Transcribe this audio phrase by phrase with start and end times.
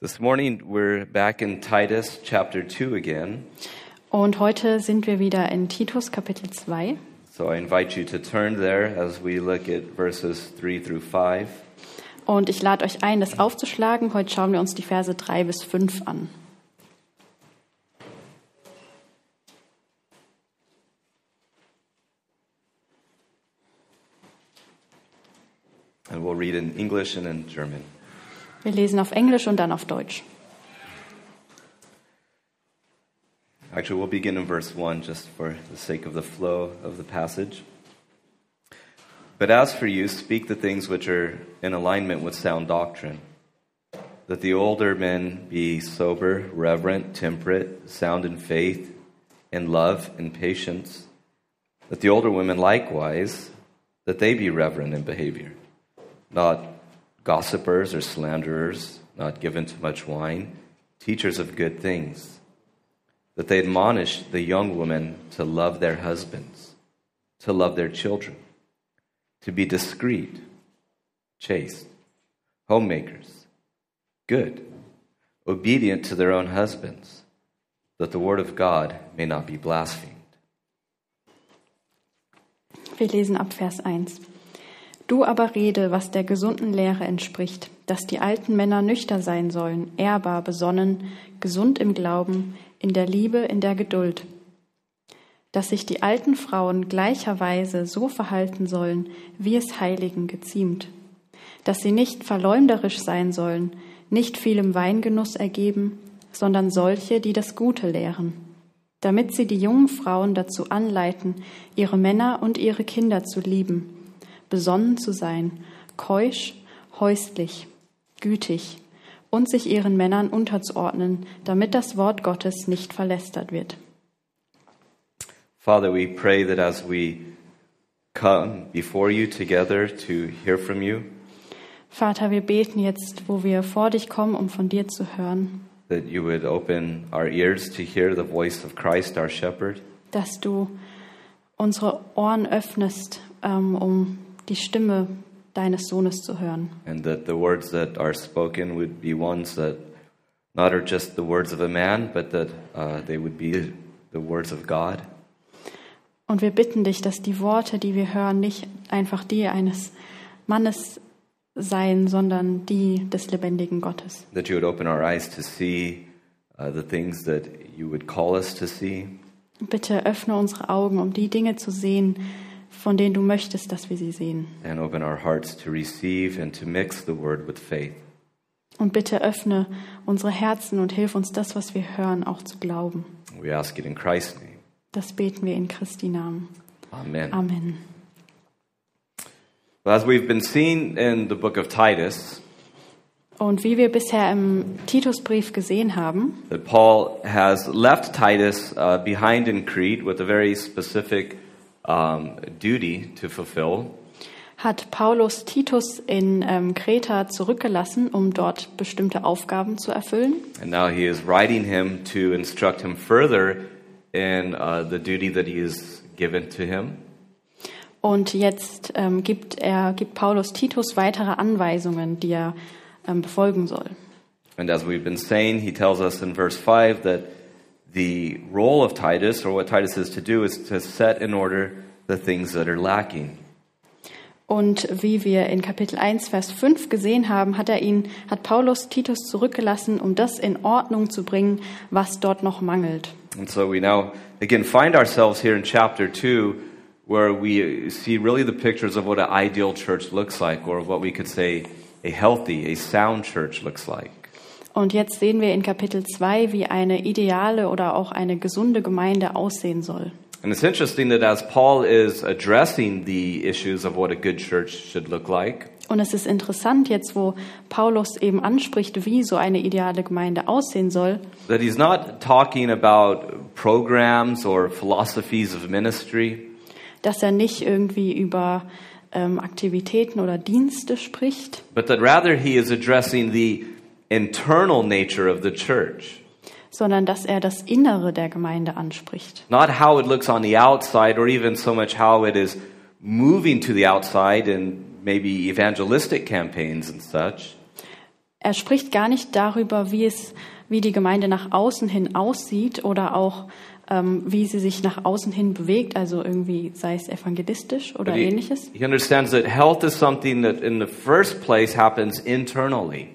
[0.00, 3.46] This morning we're back in Titus chapter 2 again.
[4.10, 6.98] Und heute sind wir wieder in Titus Kapitel 2.
[7.30, 11.48] So I invite you to turn there as we look at verses 3 through 5.
[12.26, 14.12] Und ich lade euch ein, das aufzuschlagen.
[14.14, 16.28] Heute schauen wir uns die Verse 3 bis 5 an.
[26.10, 27.84] And we'll read in English and in German.
[28.64, 30.24] Wir lesen auf Englisch und dann auf Deutsch.
[33.76, 37.02] Actually, we'll begin in verse 1 just for the sake of the flow of the
[37.02, 37.62] passage.
[39.38, 43.20] But as for you, speak the things which are in alignment with sound doctrine.
[44.28, 48.90] That the older men be sober, reverent, temperate, sound in faith,
[49.52, 51.04] in love, in patience.
[51.90, 53.50] That the older women likewise,
[54.06, 55.52] that they be reverent in behavior,
[56.30, 56.73] not
[57.24, 60.56] gossipers or slanderers, not given to much wine,
[61.00, 62.38] teachers of good things
[63.36, 66.74] that they admonish the young women to love their husbands,
[67.40, 68.36] to love their children,
[69.40, 70.40] to be discreet,
[71.40, 71.86] chaste,
[72.68, 73.46] homemakers,
[74.28, 74.64] good,
[75.46, 77.22] obedient to their own husbands,
[77.98, 80.12] that the word of God may not be blasphemed.
[82.98, 84.33] Wir lesen ab Vers 1.
[85.06, 89.90] Du aber rede, was der gesunden Lehre entspricht, dass die alten Männer nüchtern sein sollen,
[89.98, 91.04] ehrbar, besonnen,
[91.40, 94.24] gesund im Glauben, in der Liebe, in der Geduld.
[95.52, 100.88] Dass sich die alten Frauen gleicherweise so verhalten sollen, wie es Heiligen geziemt.
[101.64, 103.72] Dass sie nicht verleumderisch sein sollen,
[104.08, 105.98] nicht vielem Weingenuss ergeben,
[106.32, 108.32] sondern solche, die das Gute lehren.
[109.00, 111.34] Damit sie die jungen Frauen dazu anleiten,
[111.76, 114.03] ihre Männer und ihre Kinder zu lieben,
[114.54, 115.64] besonnen zu sein,
[115.96, 116.54] keusch,
[117.00, 117.66] häuslich,
[118.20, 118.78] gütig,
[119.28, 123.76] und sich ihren Männern unterzuordnen, damit das Wort Gottes nicht verlästert wird.
[125.58, 127.16] Father, we pray that as we
[128.14, 131.00] come before you together to hear from you,
[131.90, 136.06] Vater, wir beten jetzt, wo wir vor dich kommen, um von dir zu hören, that
[136.06, 140.68] you would open our ears to hear the voice of Christ, our shepherd, dass du
[141.56, 144.18] unsere Ohren öffnest, ähm, um
[144.48, 145.06] die Stimme
[145.54, 146.70] deines Sohnes zu hören.
[146.86, 149.76] and that the words that are spoken would be ones that
[150.54, 153.72] not are just the words of a man, but that uh, they would be
[154.12, 154.98] the words of God.
[156.26, 159.92] Und wir bitten dich, dass die Worte, die wir hören, nicht einfach die eines
[160.46, 161.00] Mannes
[161.54, 164.24] seien, sondern die des lebendigen Gottes.
[164.32, 166.06] That you would open our eyes to see
[166.58, 167.44] uh, the things that
[167.76, 169.08] you would call us to see,
[169.60, 172.16] Bitte öffne unsere Augen, um die Dinge zu sehen,
[172.84, 174.46] von denen du möchtest, dass wir sie sehen.
[174.62, 177.94] and open our hearts to receive and to mix the word with faith.
[178.76, 179.66] Und bitte öffne
[180.04, 183.06] unsere Herzen und hilf uns, das, was wir hören, auch zu glauben.
[183.40, 184.58] We ask it in Christ's name.
[184.92, 186.48] Das beten wir in Christi Namen.
[186.90, 187.32] Amen.
[187.32, 187.78] Amen.
[189.84, 192.42] Well, as we've been seeing in the book of Titus,
[193.38, 199.48] Und wie wir bisher im Titusbrief gesehen haben, that Paul has left Titus uh, behind
[199.48, 201.38] in Crete with a very specific
[201.84, 203.90] um, duty to fulfill.
[204.56, 210.34] hat Paulus Titus in ähm, Kreta zurückgelassen, um dort bestimmte Aufgaben zu erfüllen.
[210.60, 213.56] And now he is writing him to instruct him further
[214.12, 216.96] in uh, the duty that he is given to him.
[218.00, 222.54] Und jetzt ähm, gibt er gibt Paulus Titus weitere Anweisungen, die er
[223.06, 223.90] ähm, befolgen soll.
[224.56, 227.24] And as we've been saying, he tells us in verse 5 that
[227.94, 231.82] the role of Titus, or what Titus is to do, is to set in order
[232.06, 233.38] the things that are lacking.
[234.46, 238.90] Und wie wir in Kapitel 1, Vers 5 gesehen haben, hat er ihn, hat Paulus
[238.90, 243.08] Titus zurückgelassen, um das in Ordnung zu bringen, was dort noch mangelt.
[243.38, 244.12] And so we now
[244.42, 246.54] again find ourselves here in chapter 2
[247.06, 251.00] where we see really the pictures of what an ideal church looks like, or what
[251.00, 251.66] we could say
[252.02, 254.23] a healthy, a sound church looks like.
[254.74, 259.36] Und jetzt sehen wir in Kapitel 2, wie eine ideale oder auch eine gesunde Gemeinde
[259.36, 260.10] aussehen soll.
[260.42, 264.90] And it's interesting that as Paul is addressing the issues of what a good church
[264.92, 267.34] should look like, Und es ist interessant jetzt, wo
[267.68, 273.20] Paulus eben anspricht, wie so eine ideale Gemeinde aussehen soll, that he's not talking about
[273.54, 276.38] programs or philosophies of ministry,
[277.02, 278.62] dass er nicht irgendwie über
[279.12, 283.66] ähm, Aktivitäten oder Dienste spricht, but that rather he is addressing the
[284.08, 286.20] internal nature of the church.
[286.70, 289.44] sondern dass er das Innere der Gemeinde anspricht.
[289.48, 292.58] Not how it looks on the outside or even so much how it is
[293.00, 297.56] moving to the outside in maybe evangelistic campaigns and such,
[298.40, 300.34] er spricht gar nicht darüber, wie es,
[300.68, 303.46] wie die Gemeinde nach außen hin aussieht oder auch
[303.88, 308.24] ähm, wie sie sich nach außen hin bewegt, also irgendwie sei es evangelistisch oder he,
[308.24, 313.08] ähnliches, he understands that health is something that in the first place happens internally.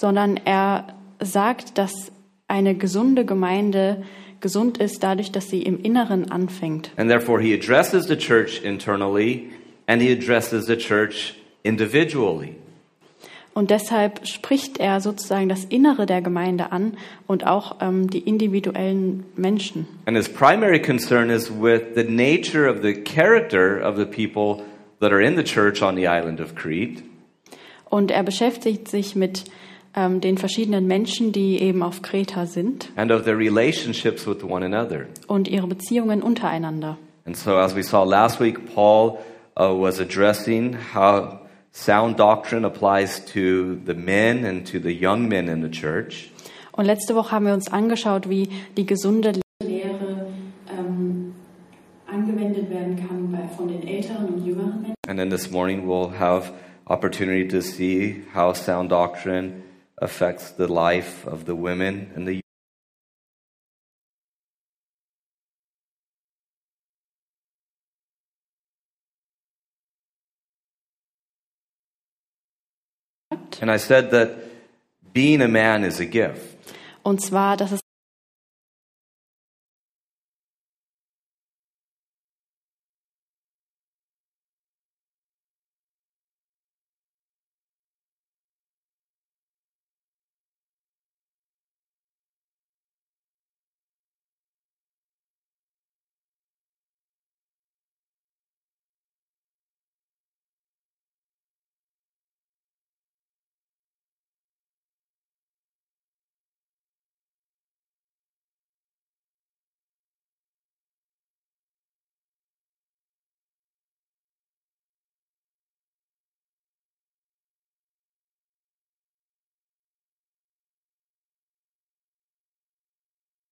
[0.00, 0.86] Sondern er
[1.20, 2.10] sagt, dass
[2.48, 4.02] eine gesunde Gemeinde
[4.40, 6.90] gesund ist dadurch, dass sie im Inneren anfängt.
[6.96, 9.50] And therefore, he addresses the church internally
[9.86, 12.54] and he addresses the church individually.
[13.52, 19.24] Und deshalb spricht er sozusagen das Innere der Gemeinde an und auch ähm, die individuellen
[19.36, 19.86] Menschen.
[20.06, 24.64] And his primary concern is with the nature of the character of the people
[25.00, 27.02] that are in the church on the island of Crete.
[27.90, 29.44] Und er beschäftigt sich mit
[29.94, 34.64] ähm, den verschiedenen Menschen, die eben auf Kreta sind and of their relationships with one
[34.64, 35.06] another.
[35.26, 36.96] und ihre Beziehungen untereinander.
[37.26, 39.18] And so, as we saw last week, Paul
[39.58, 41.40] uh, was addressing how
[41.72, 46.30] sound doctrine applies to the men and to the young men in the church.
[46.72, 49.32] Und letzte Woche haben wir uns angeschaut, wie die gesunde
[49.62, 50.28] Lehre
[50.70, 51.34] ähm,
[52.10, 54.94] angewendet werden kann bei, von den älteren und jüngeren Menschen.
[55.06, 56.52] And then this morning, we'll have
[56.86, 59.62] opportunity to see how sound doctrine
[60.00, 62.40] affects the life of the women and the
[73.60, 74.38] And I said that
[75.12, 76.56] being a man is a gift.
[77.02, 77.80] Und zwar, dass es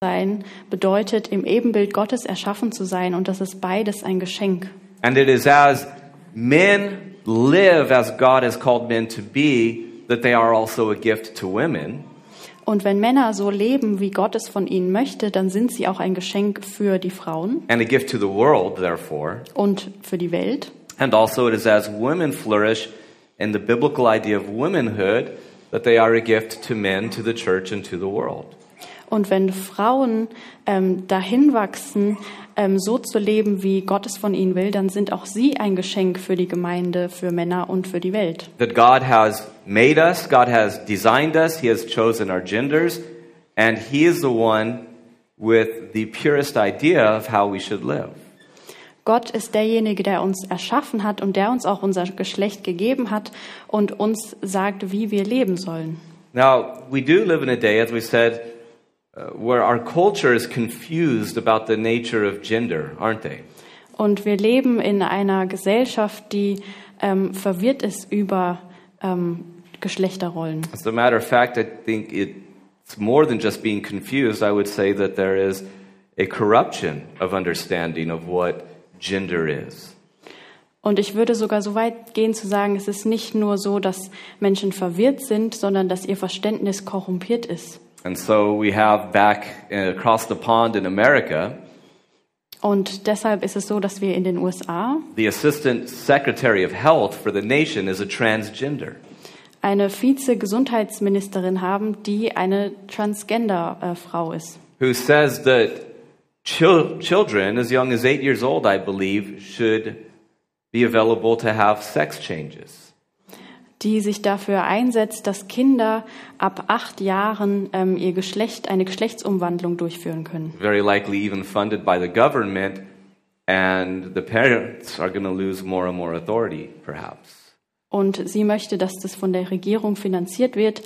[0.01, 4.71] sein bedeutet, im Ebenbild Gottes erschaffen zu sein und das ist beides ein Geschenk.
[5.03, 5.89] And it is as
[6.33, 11.37] men live as God has called men to be that they are also a gift
[11.39, 12.05] to women.
[12.65, 15.99] Und wenn Männer so leben, wie Gott es von ihnen möchte, dann sind sie auch
[15.99, 19.41] ein Geschenk für die Frauen and a gift to the world, therefore.
[19.55, 20.71] und für die Welt.
[20.99, 22.89] And also, it is as women flourish
[23.37, 25.33] in the biblical idea of womanhood
[25.73, 28.55] that they are a gift to men, to the church, and to the world.
[29.11, 30.29] Und wenn Frauen
[30.67, 32.19] ähm, dahin wachsen,
[32.57, 35.77] ähm, so zu leben, wie Gott es von ihnen will, dann sind auch sie ein
[35.77, 38.51] Geschenk für die Gemeinde, für Männer und für die Welt.
[38.59, 43.01] That God has made us, God has designed us, He has chosen our genders,
[43.57, 44.81] and He is the one
[45.39, 48.11] with the purest idea of how we should live.
[49.05, 53.33] Gott ist derjenige, der uns erschaffen hat und der uns auch unser Geschlecht gegeben hat
[53.67, 55.99] und uns sagt, wie wir leben sollen.
[56.35, 58.39] Now, we do live in a day, as we said,
[59.35, 63.43] where our culture is confused about the nature of gender, aren't they?
[63.97, 66.61] Und wir leben in einer Gesellschaft, die
[67.01, 68.61] ähm, verwirrt ist über
[69.03, 69.45] ähm,
[69.81, 70.63] Geschlechterrollen.
[70.73, 74.43] As a matter of fact, I think it's more than just being confused.
[74.43, 75.65] I would say that there is
[76.17, 78.65] a corruption of understanding of what
[79.01, 79.95] gender is.
[80.81, 84.11] Und ich würde sogar so weit gehen zu sagen, es ist nicht nur so, dass
[84.41, 87.81] Menschen verwirrt sind, sondern dass ihr Verständnis korrumpiert ist.
[88.05, 91.59] And so we have back uh, across the pond in America,
[92.61, 97.15] Und deshalb ist es so, dass wir in den USA the Assistant Secretary of Health
[97.15, 98.97] for the nation is a transgender.
[99.61, 104.59] eine Vize-Gesundheitsministerin haben, die eine Transgender-Frau ist.
[104.81, 105.71] who says that
[106.45, 109.97] chil- children as young as eight years old, I believe, should
[110.73, 112.88] be available to have sex changes.
[113.83, 116.05] Die sich dafür einsetzt, dass Kinder
[116.39, 120.53] ab acht Jahren ähm, ihr Geschlecht, eine Geschlechtsumwandlung durchführen können.
[120.59, 122.83] Very likely even funded by the government,
[123.47, 127.55] and the parents are going to lose more and more authority, perhaps.
[127.91, 130.83] Und sie möchte, dass das von der Regierung finanziert wird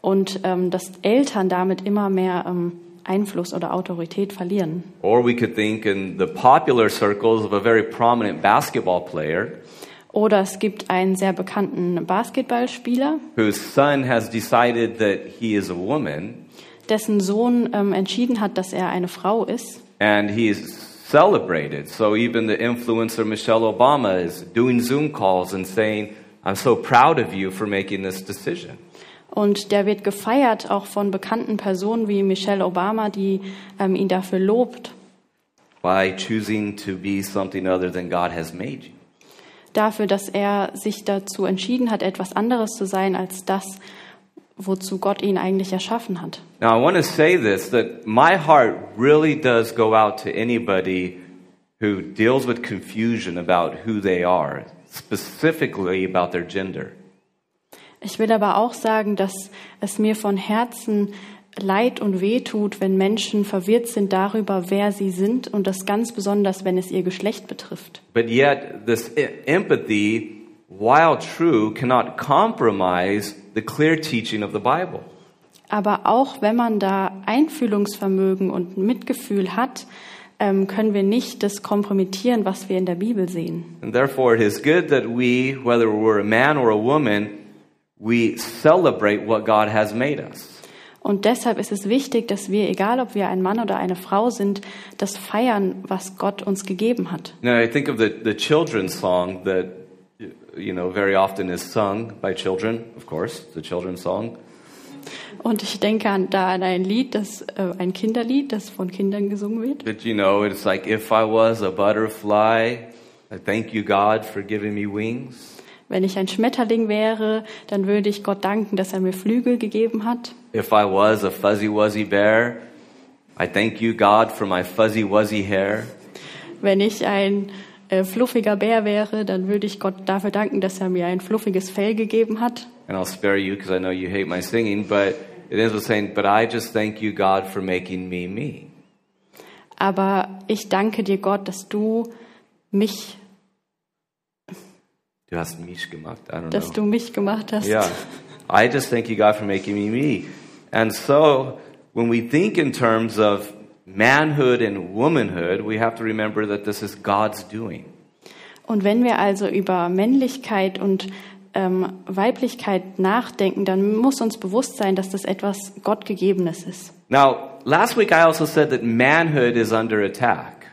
[0.00, 2.72] und ähm, dass Eltern damit immer mehr ähm,
[3.04, 4.84] Einfluss oder Autorität verlieren.
[5.02, 9.48] Or we could think in the popular circles of a very prominent basketball player
[10.14, 15.74] Oder es gibt einen sehr bekannten Basketballspieler, whose son has decided that he is a
[15.76, 16.46] woman,
[16.88, 19.80] dessen Sohn ähm, entschieden hat, dass er eine Frau ist.
[19.98, 20.60] and he is
[21.10, 21.88] celebrated.
[21.88, 27.18] So even the influencer Michelle Obama is doing Zoom calls and saying, I'm so proud
[27.18, 28.78] of you for making this decision.
[29.30, 33.40] Und der wird gefeiert auch von bekannten Personen wie Michelle Obama, die
[33.80, 34.92] ähm, ihn dafür lobt,
[35.82, 38.92] by choosing to be something other than God has made you.
[39.76, 43.78] Dafür, dass er sich dazu entschieden hat, etwas anderes zu sein als das,
[44.56, 46.40] wozu Gott ihn eigentlich erschaffen hat.
[46.60, 51.20] Now, I want to say this that my heart really does go out to anybody
[51.80, 56.92] who deals with confusion about who they are, specifically about their gender.
[58.00, 59.50] Ich will aber auch sagen, dass
[59.80, 61.14] es mir von Herzen
[61.60, 66.12] leid und weh tut, wenn Menschen verwirrt sind darüber, wer sie sind und das ganz
[66.12, 68.02] besonders, wenn es ihr Geschlecht betrifft.
[68.12, 75.00] But yet, this e- empathy, while true, cannot compromise the clear teaching of the Bible.
[75.68, 79.86] Aber auch wenn man da Einfühlungsvermögen und Mitgefühl hat,
[80.38, 83.76] ähm, können wir nicht das kompromittieren, was wir in der Bibel sehen.
[83.80, 87.30] And therefore, it is good that we, whether we're a man or a woman,
[87.98, 90.53] we celebrate what God has made us.
[91.04, 94.30] Und deshalb ist es wichtig, dass wir, egal ob wir ein Mann oder eine Frau
[94.30, 94.62] sind,
[94.96, 97.34] das feiern, was Gott uns gegeben hat.
[97.42, 99.66] Now, I think of the, the children's song that,
[100.56, 104.38] you know, very often is sung by children, of course, the children's song.
[105.42, 109.28] Und ich denke an, da an ein Lied, das, äh, ein Kinderlied, das von Kindern
[109.28, 109.84] gesungen wird.
[109.84, 112.78] But, you know, it's like, if I was a butterfly,
[113.30, 115.53] I thank you, God, for giving me wings.
[115.88, 120.04] Wenn ich ein Schmetterling wäre, dann würde ich Gott danken, dass er mir Flügel gegeben
[120.04, 120.32] hat.
[120.54, 122.56] If I was a fuzzy wuzzy bear,
[123.38, 125.84] I thank you, God, for my fuzzy wuzzy hair.
[126.62, 127.50] Wenn ich ein
[127.88, 131.70] äh, fluffiger Bär wäre, dann würde ich Gott dafür danken, dass er mir ein fluffiges
[131.70, 132.66] Fell gegeben hat.
[132.86, 135.14] And I'll spare you because I know you hate my singing, but
[135.50, 138.66] it ends with saying, But I just thank you, God, for making me me.
[139.76, 142.12] Aber ich danke dir, Gott, dass du
[142.70, 143.16] mich,
[145.30, 146.20] Du hast mich gemacht.
[146.30, 146.74] I don't dass know.
[146.74, 147.66] du mich gemacht hast.
[147.66, 147.88] Yeah.
[148.50, 150.24] I just thank you, God, for making me me.
[150.70, 151.58] And so,
[151.94, 153.52] when we think in terms of
[153.86, 157.86] manhood and womanhood, we have to remember that this is God's doing.
[158.66, 161.08] Und wenn wir also über Männlichkeit und
[161.54, 166.92] ähm, Weiblichkeit nachdenken, dann muss uns bewusst sein, dass das etwas Gottgegebenes ist.
[167.08, 170.63] Now, last week I also said that manhood is under attack.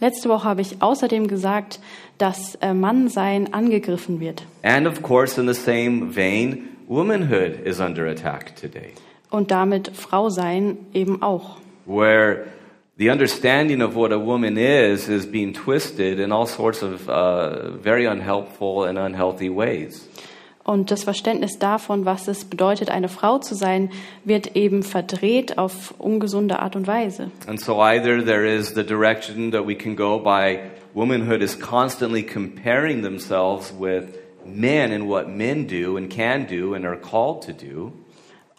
[0.00, 1.80] Letzte Woche habe ich außerdem gesagt,
[2.18, 4.42] dass äh, Mannsein angegriffen wird.
[4.62, 8.92] And of course, in the same vein, womanhood is under attack today,
[9.30, 11.56] Und damit Frausein eben auch.
[11.86, 12.44] where
[12.98, 17.76] the understanding of what a woman is is being twisted in all sorts of uh,
[17.82, 20.08] very unhelpful and unhealthy ways.
[20.66, 23.88] Und das Verständnis davon, was es bedeutet, eine Frau zu sein,
[24.24, 27.30] wird eben verdreht auf ungesunde Art und Weise.
[27.46, 30.58] And so either there is the direction that we can go by
[30.92, 34.06] womanhood is constantly comparing themselves with
[34.44, 37.92] men and what men do and can do and are called to do.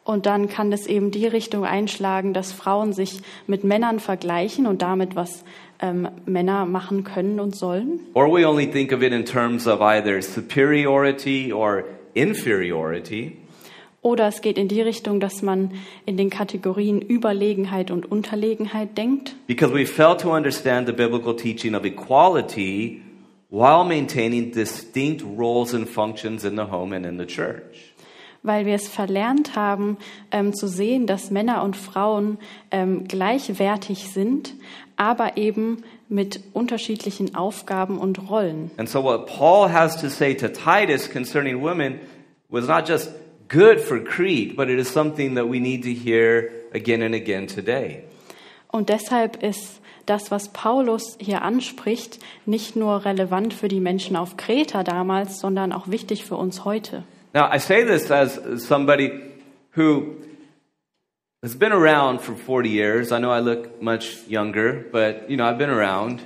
[0.06, 4.82] Und dann kann es eben die Richtung einschlagen, dass Frauen sich mit Männern vergleichen und
[4.82, 5.44] damit, was
[5.82, 8.00] ähm, Männer machen können und sollen.
[8.14, 11.84] Or we only think of it in terms of either superiority or
[12.18, 13.38] inferiority.
[14.02, 15.72] Oder es geht in die Richtung, dass man
[16.06, 19.36] in den Kategorien Überlegenheit und Unterlegenheit denkt.
[19.48, 23.02] Because we fail to understand the biblical teaching of equality
[23.50, 27.94] while maintaining distinct roles and functions in the home and in the church.
[28.44, 29.98] weil wir es verlernt haben
[30.32, 32.38] ähm, zu sehen, dass Männer und Frauen
[32.72, 34.56] ähm, gleichwertig sind,
[34.96, 38.72] aber eben mit unterschiedlichen Aufgaben und Rollen.
[38.78, 42.00] And so, what Paul has to say to Titus concerning women
[42.50, 43.12] was not just
[43.50, 47.48] good for Crete, but it is something that we need to hear again and again
[47.48, 48.04] today.
[48.70, 54.38] Und deshalb ist das, was Paulus hier anspricht, nicht nur relevant für die Menschen auf
[54.38, 57.04] Kreta damals, sondern auch wichtig für uns heute.
[57.34, 59.12] Now, I say this as somebody
[59.76, 60.16] who
[61.48, 63.12] has been around for 40 years.
[63.12, 66.20] I know I look much younger, but you know, I've been around.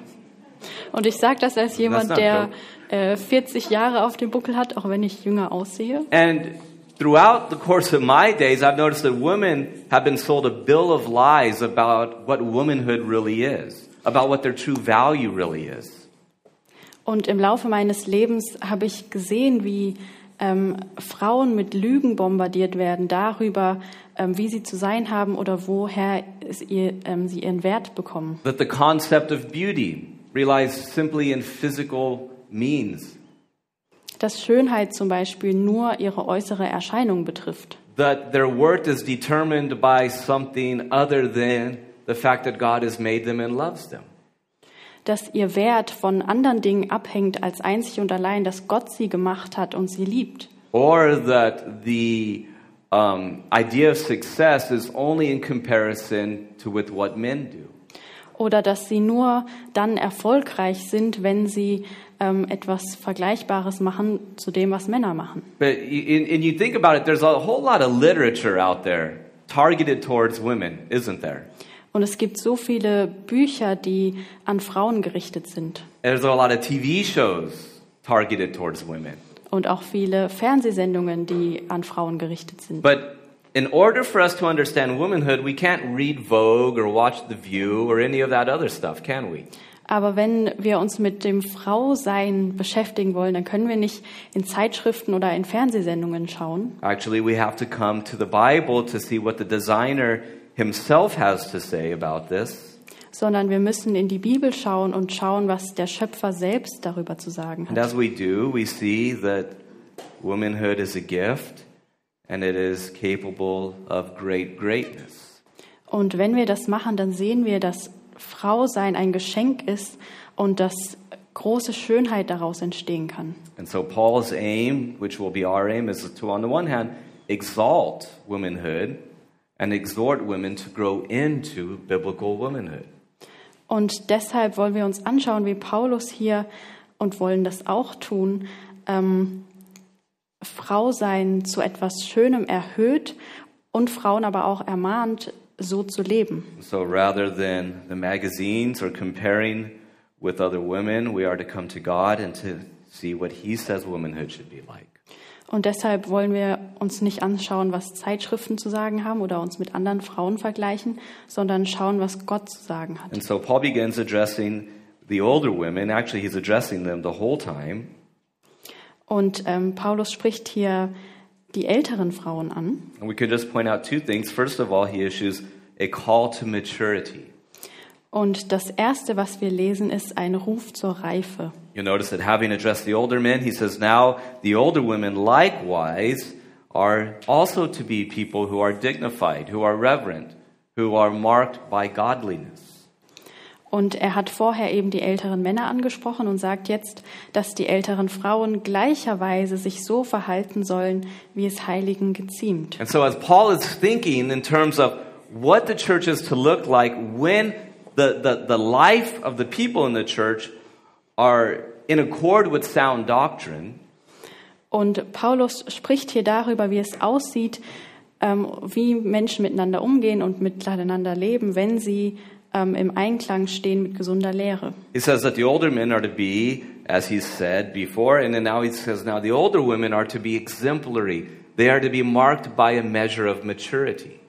[0.92, 2.50] Und ich sage das als jemand, der
[2.90, 6.06] äh, 40 Jahre auf dem Buckel hat, auch wenn ich jünger aussehe.
[6.12, 6.56] And
[6.98, 10.92] throughout the course of my days, I've noticed that women have been sold a bill
[10.92, 16.10] of lies about what womanhood really is, about what their true value really is.
[17.04, 19.96] Und im Laufe meines Lebens habe ich gesehen, wie
[20.40, 23.78] ähm, Frauen mit Lügen bombardiert werden darüber,
[24.18, 26.24] wie sie zu sein haben oder woher
[26.68, 28.40] ihr, ähm, sie ihren Wert bekommen.
[28.44, 33.18] That the concept of beauty relies simply in physical means.
[34.20, 37.78] Dass Schönheit zum Beispiel nur ihre äußere Erscheinung betrifft.
[37.98, 41.78] That their worth is determined by something other than
[42.08, 44.02] the fact that God has made them and loves them.
[45.06, 49.58] Dass ihr Wert von anderen Dingen abhängt als einzig und allein, dass Gott sie gemacht
[49.58, 50.50] hat und sie liebt.
[50.72, 52.48] Or that the
[52.92, 57.68] um, idea of success is only in comparison to with what men do.
[58.38, 61.86] Oder dass sie nur dann erfolgreich sind, wenn sie
[62.20, 65.44] ähm, etwas Vergleichbares machen zu dem, was Männer machen.
[65.60, 69.20] But y- and you think about it, there's a whole lot of literature out there
[69.48, 71.44] targeted towards women, isn't there?
[71.94, 75.84] Und es gibt so viele Bücher, die an Frauen gerichtet sind.
[76.04, 77.52] There's a lot of TV shows
[78.04, 79.14] targeted towards women.
[79.52, 82.82] Und auch viele Fernsehsendungen, die an Frauen gerichtet sind.
[82.82, 83.00] But
[83.54, 87.88] in order for us to understand womanhood, we can't read Vogue or watch The View
[87.88, 89.44] or any of that other stuff, can we?
[89.92, 95.14] Aber wenn wir uns mit dem Frausein beschäftigen wollen, dann können wir nicht in Zeitschriften
[95.14, 99.38] oder in Fernsehsendungen schauen, Actually, we have to come to the Bible to see what
[99.38, 100.22] the designer
[100.56, 102.71] himself has to say about this.
[103.12, 107.30] Sondern wir müssen in die Bibel schauen und schauen, was der Schöpfer selbst darüber zu
[107.30, 107.86] sagen And hat.
[107.86, 109.56] as we do, we see that
[110.22, 111.66] womanhood is a gift
[112.28, 115.42] and it is capable of great greatness.
[115.86, 119.98] Und wenn wir das machen, dann sehen wir, dass Frausein ein Geschenk ist
[120.36, 120.98] und dass
[121.34, 123.36] große Schönheit daraus entstehen kann.
[123.58, 126.92] And so Paul's aim, which will be our aim, is to, on the one hand,
[127.28, 128.98] exalt womanhood
[129.58, 132.86] and exhort women to grow into biblical womanhood.
[133.72, 136.46] Und deshalb wollen wir uns anschauen, wie Paulus hier
[136.98, 138.50] und wollen das auch tun,
[138.86, 139.46] ähm,
[140.44, 143.16] Frausein zu etwas Schönem erhöht
[143.72, 146.44] und Frauen aber auch ermahnt, so zu leben.
[146.60, 149.72] So rather than the magazines or comparing
[150.20, 153.88] with other women, we are to come to God and to see what He says
[153.88, 154.91] womanhood should be like.
[155.52, 159.76] Und deshalb wollen wir uns nicht anschauen, was Zeitschriften zu sagen haben oder uns mit
[159.76, 163.12] anderen Frauen vergleichen, sondern schauen, was Gott zu sagen hat.
[163.12, 164.70] And so Paul begins addressing
[165.10, 165.90] the older women.
[165.90, 167.88] Actually, he's addressing them the whole time.
[169.06, 170.94] Und ähm, Paulus spricht hier
[171.54, 172.82] die älteren Frauen an.
[173.02, 174.32] And we could just point out two things.
[174.32, 175.44] First of all, he issues
[175.82, 177.31] a call to maturity.
[178.14, 181.54] Und das Erste, was wir lesen, ist ein Ruf zur Reife.
[181.74, 186.36] You'll notice that having addressed the older men, he says, now the older women likewise
[186.74, 190.36] are also to be people who are dignified, who are reverent,
[190.76, 192.90] who are marked by godliness.
[193.70, 198.10] Und er hat vorher eben die älteren Männer angesprochen und sagt jetzt, dass die älteren
[198.10, 202.78] Frauen gleicherweise sich so verhalten sollen, wie es Heiligen geziemt.
[202.82, 204.96] And so, as Paul is thinking in terms of
[205.34, 207.54] what the church is to look like when
[207.96, 210.50] the, the, the life of the people in the church
[211.18, 213.80] are in accord with sound doctrine,
[214.70, 217.60] Und Paulus spricht hier darüber, wie es aussieht,
[218.22, 222.18] ähm, wie Menschen miteinander umgehen und miteinander leben, wenn sie
[222.54, 224.74] ähm, im Einklang stehen mit gesunder Lehre.
[224.94, 228.44] he says that the older men are to be, as he said before, and then
[228.44, 231.28] now he says now the older women are to be exemplary.
[231.58, 234.21] They are to be marked by a measure of maturity.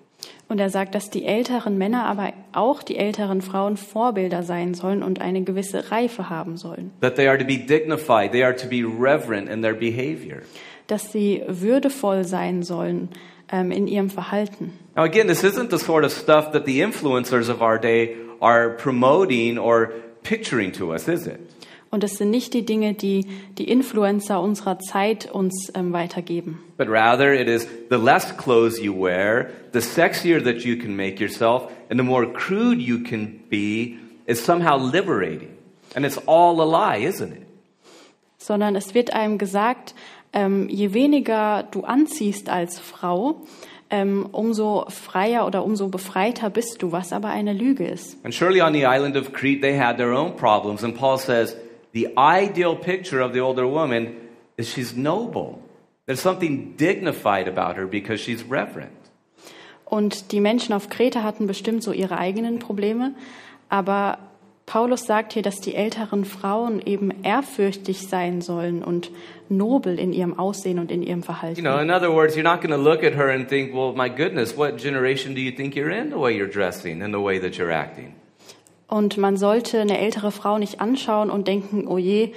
[0.53, 5.03] Und er sagt, dass die älteren Männer, aber auch die älteren Frauen Vorbilder sein sollen
[5.03, 6.91] und eine gewisse Reife haben sollen.
[7.01, 10.43] That they are to be dignified, they are to be reverent in their behavior.
[10.89, 13.09] Dass sie würdevoll sein sollen
[13.51, 14.75] ähm, in ihrem Verhalten.
[14.95, 18.77] Now, again, this isn't the sort of stuff that the influencers of our day are
[18.77, 19.91] promoting or
[20.23, 21.41] picturing to us, is it?
[21.95, 23.27] Und es sind nicht die Dinge, die
[23.59, 26.59] die Influencer unserer Zeit uns ähm, weitergeben.
[26.79, 31.21] But rather, it is the less clothes you wear, the sexier that you can make
[31.21, 35.51] yourself, and the more crude you can be, is somehow liberating.
[35.95, 37.47] And it's all a lie, isn't it?
[38.39, 39.95] Sondern es wird einem gesagt,
[40.33, 43.43] ähm, je weniger du anziehst als Frau,
[43.91, 48.17] ähm, umso freier oder umso befreiter bist du, was aber eine Lüge ist.
[48.25, 50.83] And surely on the island of Crete, they had their own problems.
[50.83, 51.55] And Paul says
[51.93, 54.17] the ideal picture of the older woman
[54.57, 55.63] is she's noble.
[56.07, 58.93] There's something dignified about her because she's reverent.
[59.85, 63.15] Und die Menschen auf Kreta hatten bestimmt so ihre eigenen Probleme,
[63.69, 64.19] aber
[64.65, 69.11] Paulus sagt hier, dass die älteren Frauen eben ehrfürchtig sein sollen und
[69.51, 71.63] nobel in ihrem Aussehen und in ihrem Verhalten.
[71.63, 73.93] You know, in other words, you're not going to look at her and think, well,
[73.93, 77.21] my goodness, what generation do you think you're in the way you're dressing and the
[77.21, 78.15] way that you're acting?
[78.93, 82.35] Und man sollte eine ältere Frau nicht anschauen und denken, oh je,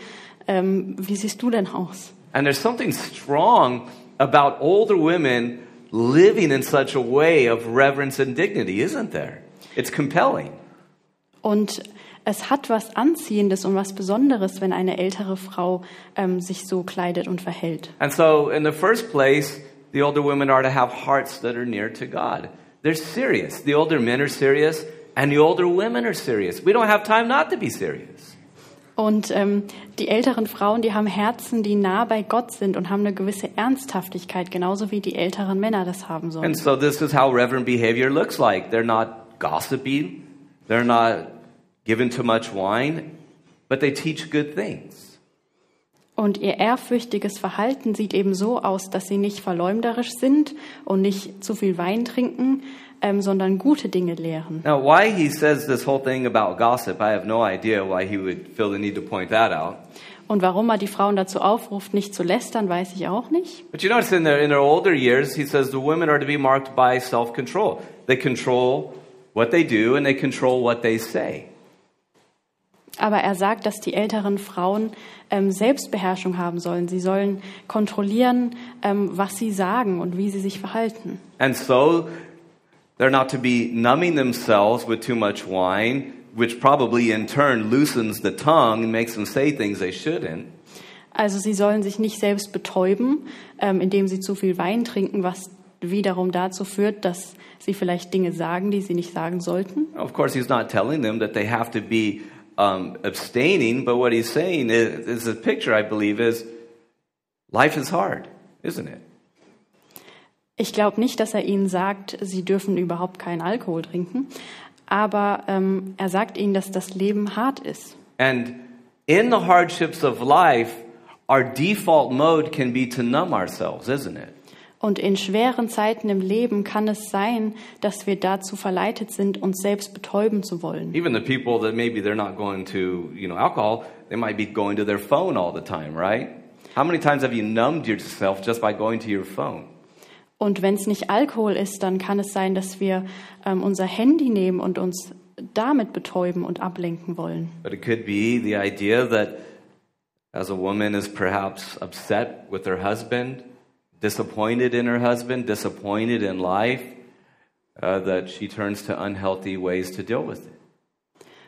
[0.47, 2.13] ähm, wie siehst du denn aus?
[2.31, 3.89] And there's something strong
[4.19, 5.59] about older women
[5.91, 9.39] living in such a way of reverence and dignity, isn't there?
[9.75, 10.51] It's compelling.
[11.41, 11.83] Und
[12.23, 15.83] es hat was Anziehendes und was Besonderes, wenn eine ältere Frau
[16.15, 17.89] ähm, sich so kleidet und verhält.
[17.99, 19.59] And so, in the first place,
[19.91, 22.47] the older women are to have hearts that are near to God.
[22.81, 23.61] They're serious.
[23.63, 24.85] The older men are serious,
[25.15, 26.63] and the older women are serious.
[26.63, 28.35] We don't have time not to be serious.
[28.95, 29.63] Und ähm,
[29.99, 33.49] die älteren Frauen, die haben Herzen, die nah bei Gott sind und haben eine gewisse
[33.57, 36.45] Ernsthaftigkeit, genauso wie die älteren Männer das haben sollen.
[36.45, 38.71] And so this is how reverent behavior looks like.
[38.71, 40.21] They're not gossipy,
[40.69, 41.27] they're not
[41.83, 43.11] given too much wine,
[43.67, 45.19] but they teach good things.
[46.15, 51.43] Und ihr ehrfürchtiges Verhalten sieht eben so aus, dass sie nicht verleumderisch sind und nicht
[51.43, 52.63] zu viel Wein trinken,
[53.05, 54.61] ähm, sondern gute Dinge lehren.
[54.63, 58.17] Now, why he says this whole thing about gossip, I have no idea why he
[58.17, 59.75] would feel the need to point that out.
[60.27, 63.71] Und warum er die Frauen dazu aufruft, nicht zu lästern, weiß ich auch nicht.
[63.71, 66.25] But you notice in their, in their older years, he says the women are to
[66.25, 67.79] be marked by self control.
[68.07, 68.95] They control
[69.33, 71.45] what they do and they control what they say.
[72.97, 74.91] Aber er sagt, dass die älteren Frauen
[75.29, 76.87] ähm, Selbstbeherrschung haben sollen.
[76.87, 81.19] Sie sollen kontrollieren, ähm, was sie sagen und wie sie sich verhalten.
[81.37, 82.07] And so
[82.97, 88.21] they're not to be numbing themselves with too much wine, which probably in turn loosens
[88.21, 90.47] the tongue and makes them say things they shouldn't.
[91.11, 93.27] Also sie sollen sich nicht selbst betäuben,
[93.59, 98.33] ähm, indem sie zu viel Wein trinken, was wiederum dazu führt, dass sie vielleicht Dinge
[98.33, 99.87] sagen, die sie nicht sagen sollten.
[99.95, 102.21] Of course, he's not telling them that they have to be
[102.57, 106.45] um, abstaining, but what he's saying is, is the picture, I believe, is
[107.51, 108.27] life is hard,
[108.63, 109.01] isn't it?
[110.57, 114.27] Ich glaube nicht, dass er ihnen sagt, sie dürfen überhaupt keinen Alkohol trinken,
[114.85, 117.97] aber ähm, er sagt ihnen, dass das Leben hart ist.
[118.17, 118.53] And
[119.05, 120.71] in the hardships of life,
[121.27, 124.29] our default mode can be to numb ourselves, isn't it?
[124.79, 129.57] Und in schweren Zeiten im Leben kann es sein, dass wir dazu verleitet sind, uns
[129.61, 130.93] selbst betäuben zu wollen.
[130.93, 134.45] Even the people that maybe they're not going to, you know, alcohol, they might be
[134.45, 136.29] going to their phone all the time, right?
[136.75, 139.74] How many times have you numbed yourself just by going to your phone?
[140.37, 143.05] Und wenn es nicht Alkohol ist, dann kann es sein, dass wir
[143.45, 145.13] ähm, unser Handy nehmen und uns
[145.53, 147.49] damit betäuben und ablenken wollen.
[147.63, 149.37] But it could be the idea that
[150.31, 153.43] as a woman is perhaps upset with her husband,
[154.01, 156.83] disappointed in her husband, disappointed in life,
[157.81, 160.53] uh, that she turns to unhealthy ways to deal with it.